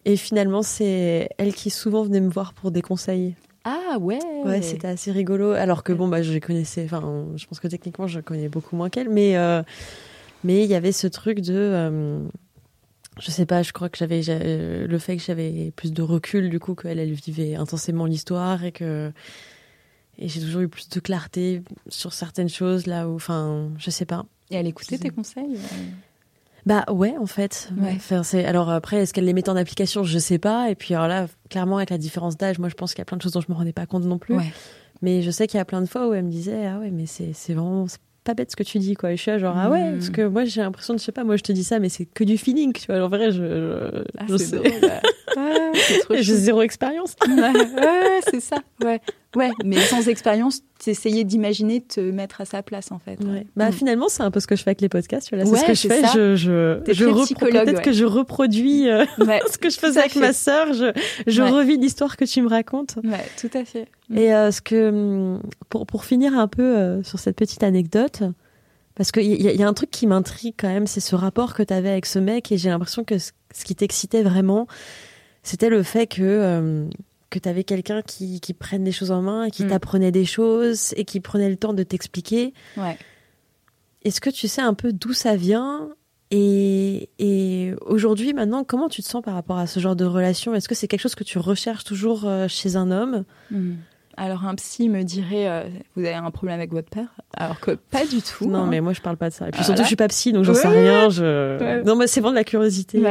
[0.06, 3.36] et finalement, c'est elle qui souvent venait me voir pour des conseils.
[3.64, 4.20] Ah ouais.
[4.44, 5.52] Ouais, c'était assez rigolo.
[5.52, 6.84] Alors que bon, bah, je connaissais.
[6.84, 9.64] Enfin, je pense que techniquement, je connais beaucoup moins qu'elle, mais euh,
[10.44, 11.54] mais il y avait ce truc de.
[11.54, 12.20] Euh,
[13.20, 16.60] je sais pas, je crois que j'avais le fait que j'avais plus de recul du
[16.60, 19.14] coup qu'elle, elle vivait intensément l'histoire et que
[20.18, 24.06] et j'ai toujours eu plus de clarté sur certaines choses là où, enfin, je sais
[24.06, 24.26] pas.
[24.52, 25.84] Et elle écoutait tes conseils euh
[26.66, 27.72] Bah ouais, en fait.
[27.82, 28.46] Enfin, c'est...
[28.46, 30.04] Alors après, est-ce qu'elle les mettait en application?
[30.04, 30.70] Je sais pas.
[30.70, 33.06] Et puis alors là, clairement, avec la différence d'âge, moi je pense qu'il y a
[33.06, 34.36] plein de choses dont je me rendais pas compte non plus.
[35.02, 36.92] Mais je sais qu'il y a plein de fois où elle me disait Ah ouais,
[36.92, 37.88] mais c'est, c'est vraiment
[38.24, 40.08] pas bête ce que tu dis quoi et je suis là genre ah ouais parce
[40.08, 40.12] hmm.
[40.12, 42.06] que moi j'ai l'impression de je sais pas moi je te dis ça mais c'est
[42.06, 43.04] que du feeling tu vois.
[43.04, 44.58] En vrai je je, ah, je sais.
[44.58, 45.72] ouais,
[46.22, 47.16] j'ai zéro expérience.
[47.28, 49.02] Ouais, c'est ça ouais
[49.36, 53.18] Ouais, mais sans expérience, essayer d'imaginer te mettre à sa place en fait.
[53.56, 53.74] Bah mm.
[53.74, 55.30] finalement, c'est un peu ce que je fais avec les podcasts.
[55.32, 56.02] c'est ce que je fais.
[56.14, 59.06] Je, je, je peut-être que je reproduis euh,
[59.52, 60.74] ce que je faisais avec ma sœur.
[60.74, 60.92] Je,
[61.28, 62.96] je revis l'histoire que tu me racontes.
[63.04, 63.88] Ouais, tout à fait.
[64.10, 64.18] Mm.
[64.18, 65.38] Et euh, ce que
[65.70, 68.24] pour pour finir un peu euh, sur cette petite anecdote,
[68.96, 71.64] Parce qu'il y, y, a un truc qui m'intrigue quand même, c'est ce rapport que
[71.64, 73.32] tu avais avec ce mec, et j'ai l'impression que ce,
[73.64, 74.68] qui t'excitait vraiment,
[75.42, 76.86] c'était le fait que, euh,
[77.34, 79.70] que tu avais quelqu'un qui, qui prenne des choses en main, qui mm.
[79.70, 82.54] t'apprenait des choses, et qui prenait le temps de t'expliquer.
[82.78, 82.98] Ouais.
[84.04, 85.90] Est-ce que tu sais un peu d'où ça vient
[86.32, 90.56] et, et aujourd'hui, maintenant, comment tu te sens par rapport à ce genre de relation?
[90.56, 93.24] Est-ce que c'est quelque chose que tu recherches toujours euh, chez un homme?
[93.52, 93.74] Mm.
[94.16, 95.64] Alors un psy me dirait euh,
[95.96, 97.08] vous avez un problème avec votre père?
[97.36, 98.48] Alors que pas du tout.
[98.48, 98.68] Non hein.
[98.70, 99.48] mais moi je parle pas de ça.
[99.48, 101.10] Et puis surtout je suis pas psy donc j'en sais rien.
[101.10, 101.82] Je...
[101.84, 103.02] Non mais c'est vraiment de la curiosité.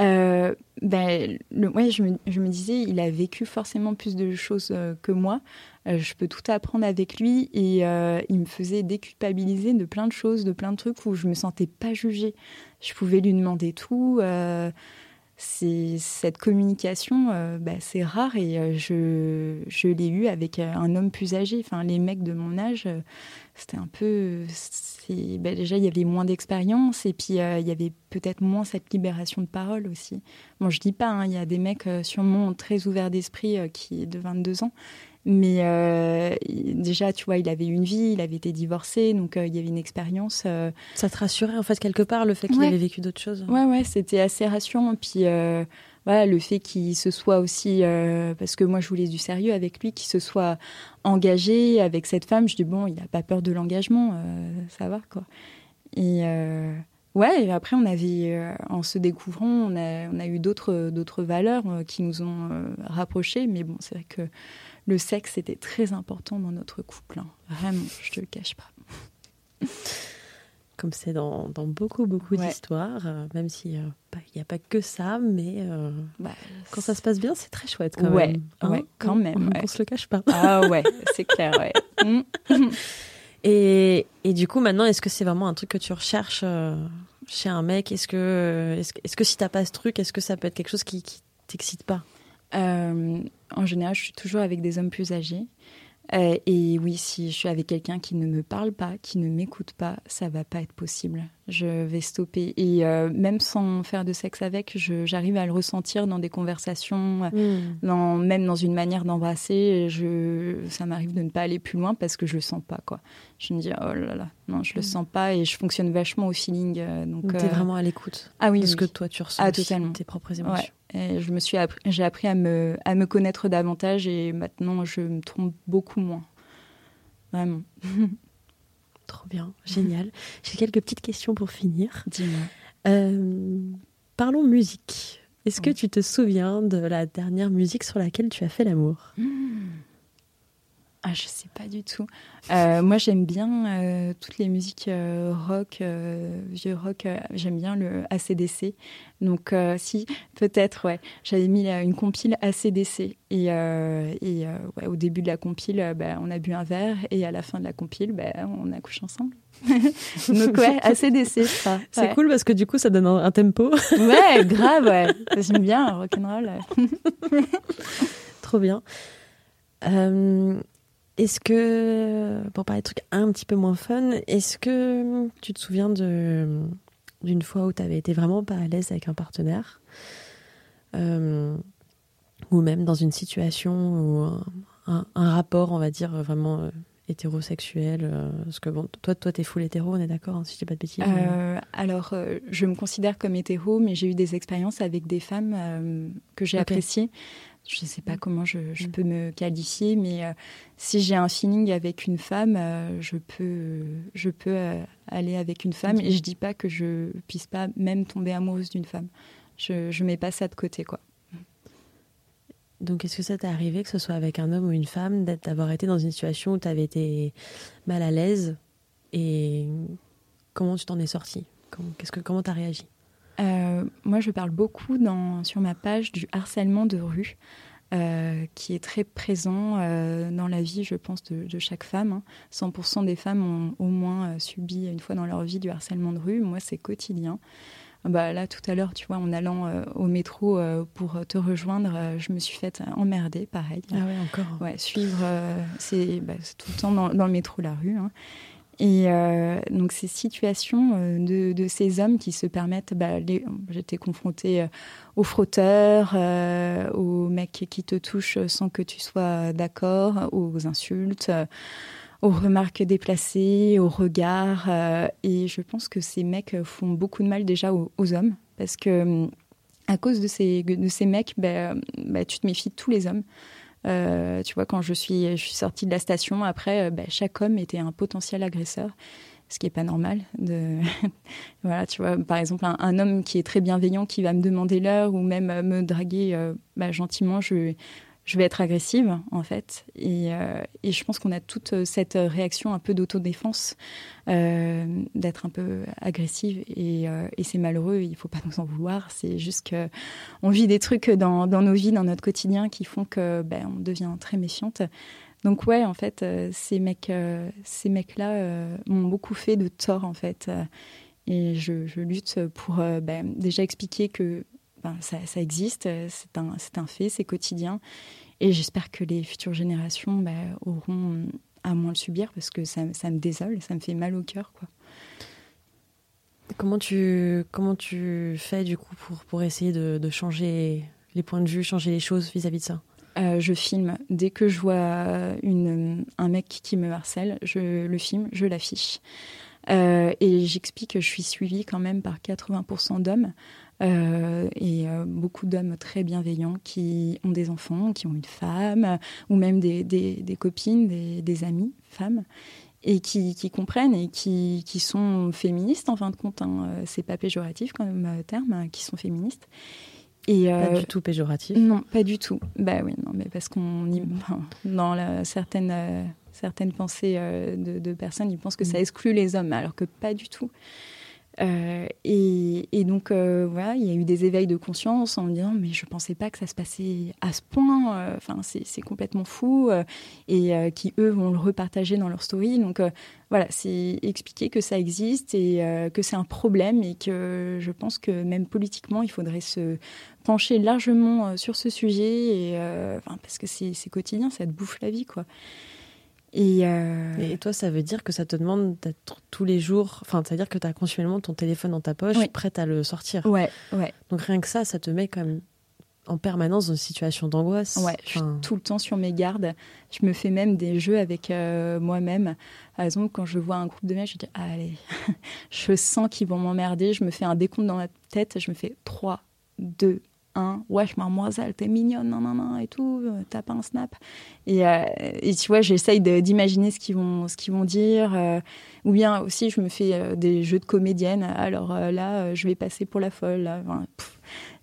[0.00, 5.40] Euh, ben, je me, disais, il a vécu forcément plus de choses euh, que moi.
[5.86, 7.78] je peux tout apprendre avec lui et
[8.28, 11.34] il me faisait déculpabiliser de plein de choses, de plein de trucs où je me
[11.34, 12.34] sentais pas jugée.
[12.80, 14.20] Je pouvais lui demander tout
[15.38, 20.96] cette communication, euh, bah, c'est rare et euh, je, je l'ai eu avec euh, un
[20.96, 21.62] homme plus âgé.
[21.64, 22.88] Enfin, les mecs de mon âge,
[23.54, 24.44] c'était un peu.
[25.38, 28.92] Bah, déjà, il y avait moins d'expérience et puis il y avait peut-être moins cette
[28.92, 30.20] libération de parole aussi.
[30.60, 34.06] Bon, je dis pas, hein, il y a des mecs sûrement très ouverts d'esprit qui
[34.06, 34.72] de 22 ans,
[35.24, 39.46] mais euh, déjà, tu vois, il avait une vie, il avait été divorcé, donc euh,
[39.46, 40.44] il y avait une expérience.
[40.46, 43.44] Euh, Ça te rassurait en fait quelque part le fait qu'il avait vécu d'autres choses?
[43.46, 44.94] Ouais, ouais, c'était assez rassurant.
[44.94, 45.24] Puis
[46.04, 47.82] voilà, le fait qu'il se soit aussi,
[48.38, 50.58] parce que moi je voulais du sérieux avec lui, qu'il se soit
[51.04, 54.14] engagé avec cette femme, je dis bon, il n'a pas peur de l'engagement,
[54.78, 55.24] ça va quoi.
[55.96, 56.22] Et
[57.14, 61.22] ouais, et après on avait, en se découvrant, on a, on a eu d'autres d'autres
[61.22, 62.48] valeurs qui nous ont
[62.84, 64.22] rapprochés, mais bon, c'est vrai que
[64.88, 67.20] le sexe était très important dans notre couple.
[67.20, 67.26] Hein.
[67.50, 68.70] Vraiment, je te le cache pas.
[70.78, 75.56] Comme c'est dans, beaucoup, beaucoup d'histoires, euh, même s'il n'y a pas que ça, mais
[75.58, 76.30] euh, bah,
[76.70, 78.42] quand ça se passe bien, c'est très chouette quand même.
[78.60, 78.70] Hein.
[78.70, 79.50] ouais, quand même.
[79.56, 80.22] On, ne se le cache pas.
[80.28, 80.84] Ah ouais,
[81.16, 81.72] c'est clair, ouais.
[82.04, 82.70] Mm.
[83.42, 86.76] et, et, du coup, maintenant, est-ce que c'est vraiment un truc que tu recherches euh,
[87.26, 87.90] chez un mec?
[87.90, 90.54] Est-ce que, est-ce, est que si t'as pas ce truc, est-ce que ça peut être
[90.54, 92.04] quelque chose qui, qui t'excite pas?
[92.54, 93.18] Euh,
[93.54, 95.46] en général, je suis toujours avec des hommes plus âgés.
[96.14, 99.28] Euh, et oui, si je suis avec quelqu'un qui ne me parle pas, qui ne
[99.28, 101.24] m'écoute pas, ça va pas être possible.
[101.48, 102.00] Je vais
[102.56, 107.30] Et euh, même sans faire de sexe avec, j'arrive à le ressentir dans des conversations,
[107.30, 107.78] hmm.
[107.82, 109.88] dans, même dans une manière d'embrasser.
[110.68, 112.80] Ça m'arrive de ne pas aller plus loin parce que je le sens pas.
[112.84, 113.00] Quoi.
[113.38, 114.84] Je me dis, oh là là, non, je le hmm.
[114.84, 116.82] sens pas et je fonctionne vachement au feeling.
[117.06, 119.42] donc, donc tu es vraiment à l'écoute ah, oui, de ce que toi tu ressens,
[119.42, 119.92] ah, totalement.
[119.92, 120.72] tes propres émotions.
[120.94, 125.00] Et je me suis j'ai appris à me, à me connaître davantage et maintenant je
[125.02, 126.24] me trompe beaucoup moins.
[127.32, 127.62] Vraiment.
[129.06, 130.10] Trop bien, génial.
[130.42, 132.04] J'ai quelques petites questions pour finir.
[132.06, 132.40] Dis-moi.
[132.86, 133.58] Euh,
[134.16, 135.22] parlons musique.
[135.46, 139.14] Est-ce que tu te souviens de la dernière musique sur laquelle tu as fait l'amour?
[139.16, 139.68] Mmh.
[141.08, 142.06] Ah, je sais pas du tout.
[142.50, 145.82] Euh, moi, j'aime bien euh, toutes les musiques euh, rock,
[146.50, 147.06] vieux rock.
[147.32, 148.74] j'aime bien le ACDC.
[149.22, 150.06] Donc, si,
[150.36, 151.00] peut-être, ouais.
[151.24, 153.16] J'avais mis une compile ACDC.
[153.30, 154.46] Et, et
[154.76, 156.98] ouais, au début de la compile, bah, on a bu un verre.
[157.10, 159.34] Et à la fin de la compile, bah, on a couché ensemble.
[160.28, 161.80] Donc, ouais, ACDC, ça.
[161.90, 163.70] C'est cool parce que du coup, ça donne un, tempo.
[163.92, 165.06] ouais, grave, ouais.
[165.40, 166.50] J'aime bien, rock'n'roll.
[168.42, 168.82] Trop bien.
[169.86, 170.60] Euh,
[171.18, 175.60] est-ce que, pour parler de trucs un petit peu moins fun, est-ce que tu te
[175.60, 176.62] souviens de
[177.22, 179.80] d'une fois où tu avais été vraiment pas à l'aise avec un partenaire
[180.94, 181.56] euh,
[182.52, 184.40] ou même dans une situation ou
[184.86, 186.70] un, rapport, on va dire, vraiment euh,
[187.08, 190.54] hétérosexuel euh, Parce que bon, toi, toi, t'es full hétéro, on est d'accord, hein, si
[190.54, 191.04] je dis pas de bêtises.
[191.72, 192.14] alors,
[192.50, 196.58] je me considère comme hétéro, mais j'ai eu des expériences avec des femmes que j'ai
[196.58, 197.10] appréciées
[197.68, 198.18] je ne sais pas mm.
[198.18, 198.90] comment je, mm.
[198.90, 200.32] peux me qualifier, mais euh,
[200.76, 205.64] si j'ai un feeling avec une femme, euh, je peux, je peux euh, aller avec
[205.64, 206.00] une femme.
[206.00, 209.08] Et je dis pas que je puisse pas même tomber amoureuse d'une femme.
[209.56, 211.00] Je ne mets pas ça de côté, quoi.
[212.80, 215.24] Donc, est-ce que ça t'est arrivé, que ce soit avec un homme ou une femme,
[215.24, 217.34] d'avoir été dans une situation où tu avais été
[217.88, 218.56] mal à l'aise
[219.12, 219.66] Et
[220.54, 221.44] comment tu t'en es sortie?
[221.70, 222.86] Comment, qu'est-ce que, Comment t'as réagi?
[223.40, 227.36] Euh, moi, je parle beaucoup dans, sur ma page du harcèlement de rue,
[227.94, 232.22] euh, qui est très présent euh, dans la vie, je pense, de, chaque femme.
[232.52, 233.02] 100% hein.
[233.04, 236.40] des femmes ont au moins subi une fois dans leur vie du harcèlement de rue.
[236.40, 237.38] Moi, c'est quotidien.
[238.04, 240.58] Bah, là, tout à l'heure, tu vois, en allant au métro
[240.94, 243.82] pour te rejoindre, je me suis faite emmerder, pareil.
[243.92, 245.18] Ah ouais, encore Ouais, suivre,
[245.78, 247.96] c'est bah, tout le temps dans, le métro, la rue.
[247.98, 248.10] Hein.
[248.80, 253.18] Et euh, donc ces situations euh, de, ces hommes qui se permettent, bah,
[253.70, 254.66] j'étais confrontée euh,
[255.16, 256.14] aux frotteurs,
[256.94, 261.32] aux mecs qui te touchent sans que tu sois d'accord, aux insultes,
[262.22, 264.68] aux remarques déplacées, aux regards.
[265.24, 269.28] et je pense que ces mecs font beaucoup de mal déjà aux, hommes parce que
[269.88, 270.62] à cause de ces,
[271.06, 273.24] mecs, ben, ben, tu te méfies de tous les hommes.
[274.44, 277.92] Tu vois, quand je suis, sortie de la station, après, ben, chaque homme était un
[277.92, 278.90] potentiel agresseur
[279.48, 280.20] ce qui est pas normal.
[280.36, 280.78] De...
[281.62, 284.80] voilà, tu vois, par exemple, un, homme qui est très bienveillant, qui va me demander
[284.80, 287.74] l'heure ou même me draguer euh, bah, gentiment, je,
[288.28, 289.84] je vais être agressive, en fait.
[289.94, 293.76] Et, euh, je pense qu'on a toute cette réaction un peu d'autodéfense,
[294.28, 296.62] euh, d'être un peu agressive.
[296.68, 297.06] Et,
[297.42, 299.10] c'est malheureux, il faut pas nous en vouloir.
[299.10, 303.42] C'est juste qu'on vit des trucs dans, nos vies, dans notre quotidien, qui font que
[303.42, 304.82] ben, on devient très méfiante.
[305.44, 309.68] Donc ouais, en fait, euh, ces mecs, euh, ces mecs-là euh, m'ont beaucoup fait de
[309.68, 310.50] tort en fait,
[311.26, 314.44] et je, lutte pour ben, déjà expliquer que
[314.82, 317.80] ben, ça, existe, c'est un, c'est un fait, c'est quotidien,
[318.40, 321.26] et j'espère que les futures générations ben, auront
[321.64, 324.22] à moins le subir parce que ça, ça, me désole, ça me fait mal au
[324.22, 324.68] cœur, quoi.
[326.56, 330.82] Comment tu, comment tu fais du coup pour, pour essayer de, de changer
[331.14, 332.82] les points de vue, changer les choses vis-à-vis -vis de ça?
[333.18, 333.98] Euh, je filme.
[334.10, 339.00] Dès que je vois une, un mec qui me harcèle, je le filme, je l'affiche.
[339.70, 343.32] Euh, et j'explique que je suis suivie quand même par 80% d'hommes
[343.82, 348.98] euh, et beaucoup d'hommes très bienveillants qui ont des enfants, qui ont une femme,
[349.28, 352.24] ou même des, des, copines, des, des, amis femmes,
[352.82, 356.42] et qui, qui comprennent et qui, qui, sont féministes en fin de compte.
[356.42, 356.70] Hein.
[356.86, 359.48] C'est pas péjoratif comme terme, hein, qui sont féministes
[360.28, 361.56] et pas du euh, tout péjoratif.
[361.56, 362.38] Non, pas du tout.
[362.56, 364.02] Bah oui, non, mais parce qu'on y,
[364.64, 368.82] dans la, certaines euh, certaines pensées euh, de, de, personnes, ils pensent que ça mm.
[368.82, 370.50] exclut les hommes, alors que pas du tout.
[371.40, 375.34] Euh, et, donc, euh, voilà, il y a eu des éveils de conscience en me
[375.34, 377.96] disant, mais je ne pensais pas que ça se passait à ce point.
[377.96, 379.70] Euh, enfin, c'est complètement fou.
[380.28, 382.58] et qui, eux, vont le repartager dans leur story.
[382.58, 382.80] Donc,
[383.30, 387.98] voilà, c'est expliquer que ça existe et que c'est un problème et que je pense
[387.98, 389.76] que même politiquement, il faudrait se
[390.24, 392.52] pencher largement sur ce sujet.
[392.52, 392.58] Et,
[393.22, 395.24] parce que c'est quotidien, ça te bouffe la vie, quoi.
[396.36, 400.22] Euh, et, toi, ça veut dire que ça te demande d'être tous les jours, enfin,
[400.24, 402.82] ça veut dire que tu as continuellement ton téléphone dans ta poche, prête à le
[402.82, 403.24] sortir.
[403.26, 403.94] Ouais, ouais.
[404.10, 405.40] Donc rien que ça, ça te met même
[406.06, 407.76] en permanence dans une situation d'angoisse.
[407.76, 409.54] Ouais, je suis tout le temps sur mes gardes.
[409.90, 412.34] Je me fais même des jeux avec euh, moi-même.
[412.76, 414.72] Par exemple, quand je vois un groupe de mecs, je dis allez,
[415.50, 416.92] je sens qu'ils vont m'emmerder.
[416.92, 418.38] Je me fais un décompte dans ma tête.
[418.38, 419.22] Je me fais 3,
[419.58, 420.00] 2,
[420.34, 423.94] hein, wesh mademoiselle t'es mignonne non non non et tout euh, t'as pas un snap.
[424.46, 424.84] Et, euh,
[425.22, 428.40] et tu vois j'essaye d'imaginer ce qu'ils vont ce qu'ils vont dire euh,
[428.84, 431.22] ou bien aussi je me fais des jeux de comédienne.
[431.22, 433.50] Alors là je vais passer pour la folle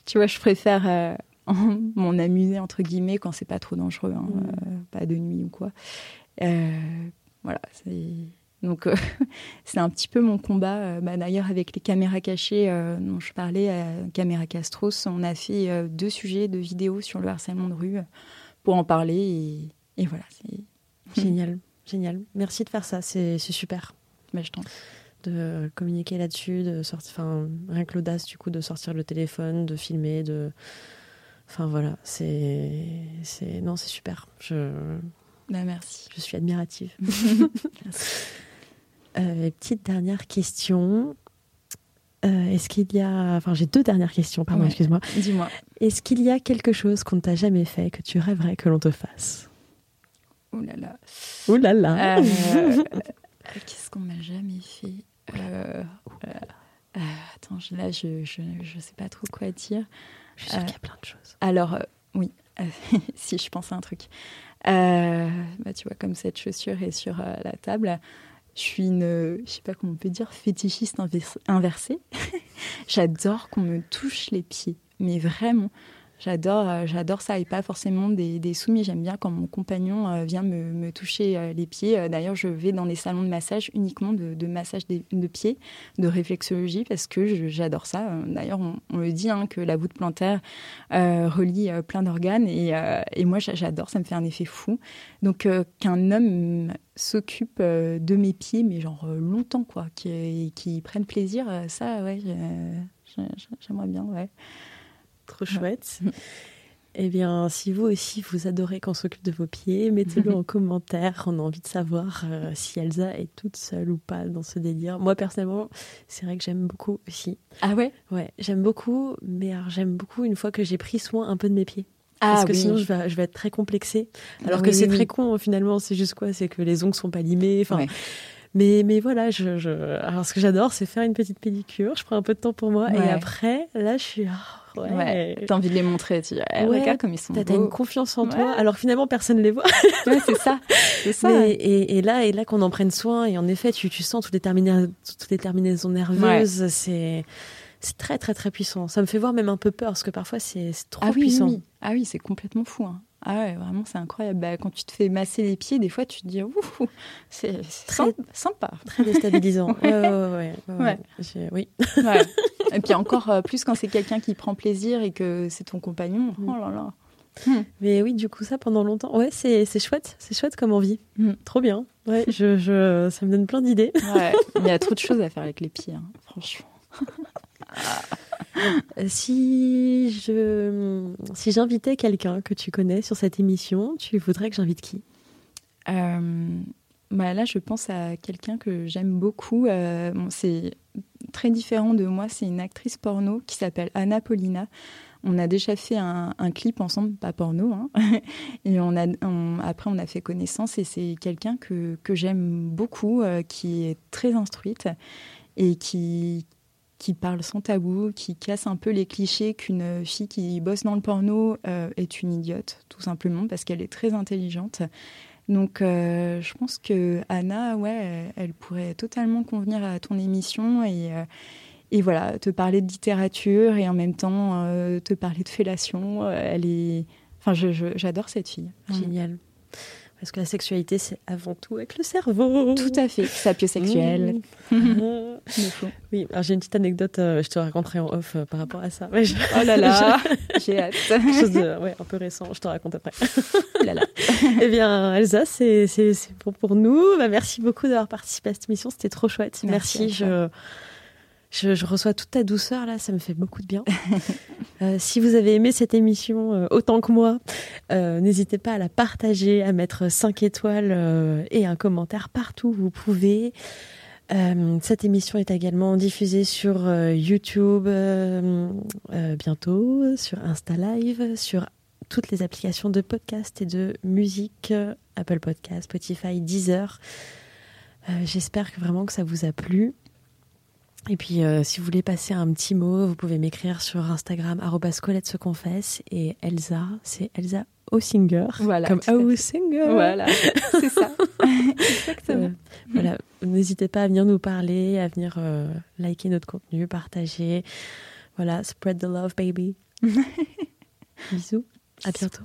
[0.06, 1.18] tu vois je préfère
[1.96, 4.84] m'en amuser entre guillemets quand c'est pas trop dangereux hein, mmh.
[4.92, 5.72] pas de nuit ou quoi.
[6.40, 8.30] Voilà c'est
[8.66, 8.96] donc, euh,
[9.64, 10.78] c'est un petit peu mon combat.
[10.78, 13.72] Euh, bah, d'ailleurs, avec les caméras cachées euh, dont je parlais,
[14.14, 17.98] Caméra Castros, on a fait deux sujets de vidéos sur le harcèlement de rue
[18.64, 19.70] pour en parler.
[19.98, 20.26] Et, voilà.
[21.16, 22.22] Génial, génial.
[22.34, 23.94] Merci de faire ça, c'est super.
[24.34, 24.50] Bah, je.
[25.24, 29.66] De communiquer là-dessus, de sortir, enfin, rien que l'audace du coup de sortir le téléphone,
[29.66, 30.52] de filmer, de.
[31.50, 32.72] Enfin voilà, c'est.
[33.62, 34.28] Non, c'est super.
[34.40, 34.72] Je.
[35.50, 36.10] Bah, merci.
[36.16, 36.92] Je suis admirative.
[37.86, 38.26] merci.
[39.18, 41.16] Euh, petite dernière question.
[42.26, 43.36] Euh, est-ce qu'il y a.
[43.36, 45.00] Enfin, j'ai deux dernières questions, pardon, excuse-moi.
[45.16, 45.50] Dis-moi.
[45.80, 48.68] Est-ce qu'il y a quelque chose qu'on ne t'a jamais fait que tu rêverais que
[48.68, 49.50] l'on te fasse?
[50.54, 50.98] Ouh là là.
[51.48, 52.18] Ouh là là.
[52.18, 52.24] Euh,
[53.66, 55.04] qu'est-ce qu'on m'a jamais fait?
[57.36, 59.86] Attends, là, je ne sais pas trop quoi dire.
[60.36, 61.38] Je suis sûre qu'il y a plein de choses.
[61.42, 61.80] Alors,
[62.16, 62.32] oui,
[63.16, 64.08] si je pense à un truc.
[64.64, 68.00] bah, tu vois, comme cette chaussure est sur la table,
[68.56, 70.98] je suis une, je sais pas comment on peut dire, fétichiste
[71.48, 72.00] inversée.
[72.88, 75.70] J'adore qu'on me touche les pieds, mais vraiment.
[76.18, 78.84] J'adore, euh, j'adore ça et pas forcément des, soumis.
[78.84, 82.08] J'aime bien quand mon compagnon euh, vient me, toucher euh, les pieds.
[82.10, 85.58] D'ailleurs, je vais dans des salons de massage uniquement de, massage de pieds,
[85.98, 88.10] de réflexologie parce que j'adore ça.
[88.28, 90.42] D'ailleurs, on, le dit hein, que la voûte plantaire
[90.92, 93.90] relie plein d'organes et, moi j'adore.
[93.90, 94.80] Ça me fait un effet fou.
[95.22, 95.48] Donc
[95.80, 102.04] qu'un homme s'occupe de mes pieds, mais genre longtemps quoi, qui, qui prenne plaisir, ça
[102.04, 102.20] ouais,
[103.60, 104.30] j'aimerais bien ouais.
[105.26, 106.00] Trop chouette.
[106.98, 111.26] Eh bien, si vous aussi vous adorez qu'on s'occupe de vos pieds, mettez-le en commentaire.
[111.28, 114.60] On a envie de savoir euh, si Elsa est toute seule ou pas dans ce
[114.60, 114.98] délire.
[114.98, 115.70] Moi, personnellement,
[116.08, 117.38] c'est vrai que j'aime beaucoup aussi.
[117.62, 117.92] Ah ouais?
[118.12, 121.54] Ouais, j'aime beaucoup, mais j'aime beaucoup une fois que j'ai pris soin un peu de
[121.54, 121.86] mes pieds.
[122.22, 124.08] Ah, parce que sinon, je vais, je vais être très complexée.
[124.46, 125.80] Alors que c'est très con, finalement.
[125.80, 126.32] C'est juste quoi?
[126.32, 127.60] C'est que les ongles sont pas limés.
[127.62, 127.86] Enfin.
[128.54, 129.70] Mais, mais voilà, je, je...
[130.00, 131.94] alors ce que j'adore, c'est faire une petite pédicure.
[131.98, 132.90] Je prends un peu de temps pour moi.
[132.94, 134.28] Et après, là, je suis.
[134.28, 135.36] Oh, ouais.
[135.48, 136.22] T'as envie de les montrer.
[136.22, 137.34] Tu dis, eh, regarde comme ils sont.
[137.34, 138.54] T'as une confiance en toi.
[138.58, 139.64] Alors finalement, personne ne les voit.
[140.08, 140.60] ouais, c'est ça.
[141.04, 141.48] C'est ça.
[141.48, 143.26] et, et, là, et là qu'on en prenne soin.
[143.26, 146.68] Et en effet, tu, tu sens toutes les, terminaisons, toutes les terminaisons nerveuses.
[146.70, 147.26] C'est
[147.86, 148.88] c'est très très très puissant.
[148.88, 151.48] Ça me fait voir même un peu peur parce que parfois c'est trop ah puissant.
[151.48, 151.62] Oui.
[151.82, 152.86] Ah oui, c'est complètement fou.
[152.86, 153.02] Hein.
[153.28, 154.40] Ah ouais, vraiment, c'est incroyable.
[154.40, 156.42] Bah, quand tu te fais masser les pieds, des fois, tu te dis,
[157.30, 158.72] c'est très sympa.
[158.86, 159.70] Très déstabilisant.
[159.84, 161.68] ouais, ouais, ouais, Oui.
[162.74, 165.80] Et puis encore euh, plus quand c'est quelqu'un qui prend plaisir et que c'est ton
[165.80, 166.36] compagnon.
[166.38, 166.50] Mm.
[166.50, 166.94] Oh là là.
[167.48, 167.64] Hmm.
[167.82, 169.18] Mais oui, du coup, ça pendant longtemps.
[169.18, 170.16] Ouais, c'est chouette.
[170.20, 171.00] C'est chouette comme envie.
[171.18, 171.32] Mm.
[171.46, 171.86] Trop bien.
[172.06, 173.92] Ouais, je, je, ça me donne plein d'idées.
[174.60, 176.68] Il y a trop de choses à faire avec les pieds, hein, franchement.
[178.98, 184.56] Euh, si je si j'invitais quelqu'un que tu connais sur cette émission, tu voudrais que
[184.56, 185.02] j'invite qui?
[185.90, 186.48] Euh,
[187.12, 189.68] bah Là, je pense à quelqu'un que j'aime beaucoup.
[189.68, 190.76] Euh, c'est
[191.34, 192.28] très différent de moi.
[192.30, 194.68] C'est une actrice porno qui s'appelle Anna Paulina.
[195.28, 197.90] On a déjà fait un, clip ensemble, pas porno, hein.
[198.66, 199.08] et on a,
[199.64, 204.34] après on a fait connaissance et c'est quelqu'un que, que j'aime beaucoup, qui est très
[204.34, 204.88] instruite
[205.58, 206.46] et qui,
[206.98, 210.96] qui parle sans tabou, qui casse un peu les clichés qu'une fille qui bosse dans
[210.96, 214.82] le porno euh, est une idiote, tout simplement, parce qu'elle est très intelligente.
[215.50, 221.14] Donc, euh, je pense que Anna, ouais, elle pourrait totalement convenir à ton émission et,
[221.14, 221.24] euh,
[221.92, 224.66] et voilà, te parler de littérature et en même temps
[225.02, 226.28] te parler de fellation.
[226.30, 227.06] Elle est,
[227.40, 228.72] enfin, j'adore cette fille.
[228.90, 229.38] Génial.
[230.26, 232.74] Parce que la sexualité, c'est avant tout avec le cerveau.
[232.74, 234.42] Tout à fait, sapiosexuel.
[234.72, 235.36] Mmh.
[236.12, 238.82] oui, alors j'ai une petite anecdote, euh, je te raconterai en off euh, par rapport
[238.82, 239.08] à ça.
[239.14, 240.20] oh là là,
[240.66, 240.96] j'ai hâte.
[241.08, 243.12] Quelque chose de, ouais, un peu récent, je te raconte après.
[243.86, 244.02] là là.
[244.64, 245.86] eh bien, Elsa, c'est
[246.40, 247.04] pour, pour nous.
[247.20, 249.62] Bah, merci beaucoup d'avoir participé à cette émission, c'était trop chouette.
[249.64, 250.48] Merci, merci je
[251.62, 253.84] je, reçois toute ta douceur là, ça me fait beaucoup de bien.
[254.82, 257.40] Euh, si vous avez aimé cette émission euh, autant que moi,
[257.94, 262.74] euh, n'hésitez pas à la partager, à mettre 5 étoiles et un commentaire partout où
[262.74, 263.54] vous pouvez.
[264.82, 267.88] cette émission est également diffusée sur YouTube
[269.14, 271.70] bientôt, sur Insta Live, sur
[272.10, 274.74] toutes les applications de podcast et de musique,
[275.16, 277.00] Apple Podcast, Spotify, Deezer.
[278.26, 279.94] J'espère vraiment que ça vous a plu.
[281.10, 284.60] Et puis, euh, si vous voulez passer un petit mot, vous pouvez m'écrire sur Instagram,
[285.02, 286.02] Colette se confesse.
[286.10, 288.48] Et Elsa, c'est Elsa Osinger.
[288.60, 288.88] Voilà.
[288.88, 289.90] Comme Osinger.
[289.90, 290.26] Voilà.
[290.72, 291.12] C'est ça.
[291.80, 292.46] Exactement.
[292.46, 292.50] Euh,
[292.92, 293.18] voilà.
[293.44, 295.68] N'hésitez pas à venir nous parler, à venir euh,
[296.00, 297.64] liker notre contenu, partager.
[298.38, 298.64] Voilà.
[298.64, 299.76] Spread the love, baby.
[301.32, 301.66] Bisous.
[302.04, 302.44] À bientôt.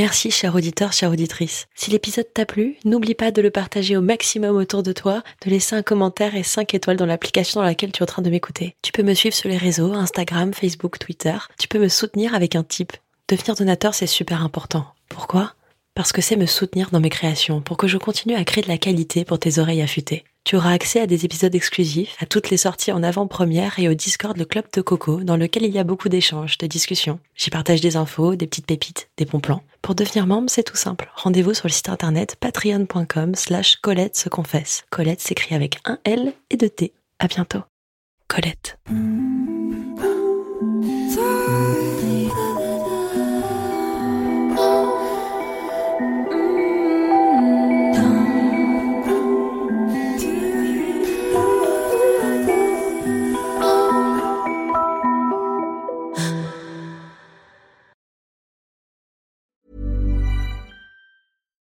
[0.00, 1.66] Merci, cher auditeur, chère auditrice.
[1.74, 5.50] Si l'épisode t'a plu, n'oublie pas de le partager au maximum autour de toi, de
[5.50, 8.30] laisser un commentaire et 5 étoiles dans l'application dans laquelle tu es en train de
[8.30, 8.76] m'écouter.
[8.80, 11.36] Tu peux me suivre sur les réseaux, Instagram, Facebook, Twitter.
[11.58, 12.94] Tu peux me soutenir avec un tip.
[13.28, 14.86] Devenir donateur, c'est super important.
[15.10, 15.52] Pourquoi?
[15.94, 18.68] Parce que c'est me soutenir dans mes créations, pour que je continue à créer de
[18.68, 20.24] la qualité pour tes oreilles affûtées.
[20.44, 23.92] Tu auras accès à des épisodes exclusifs, à toutes les sorties en avant-première et au
[23.92, 27.20] Discord le Club de Coco, dans lequel il y a beaucoup d'échanges, de discussions.
[27.36, 29.62] J'y partage des infos, des petites pépites, des bons plans.
[29.82, 31.10] Pour devenir membre, c'est tout simple.
[31.14, 34.84] Rendez-vous sur le site internet patreon.com slash Colette se confesse.
[34.90, 36.92] Colette s'écrit avec un L et deux T.
[37.18, 37.62] À bientôt.
[38.28, 38.78] Colette.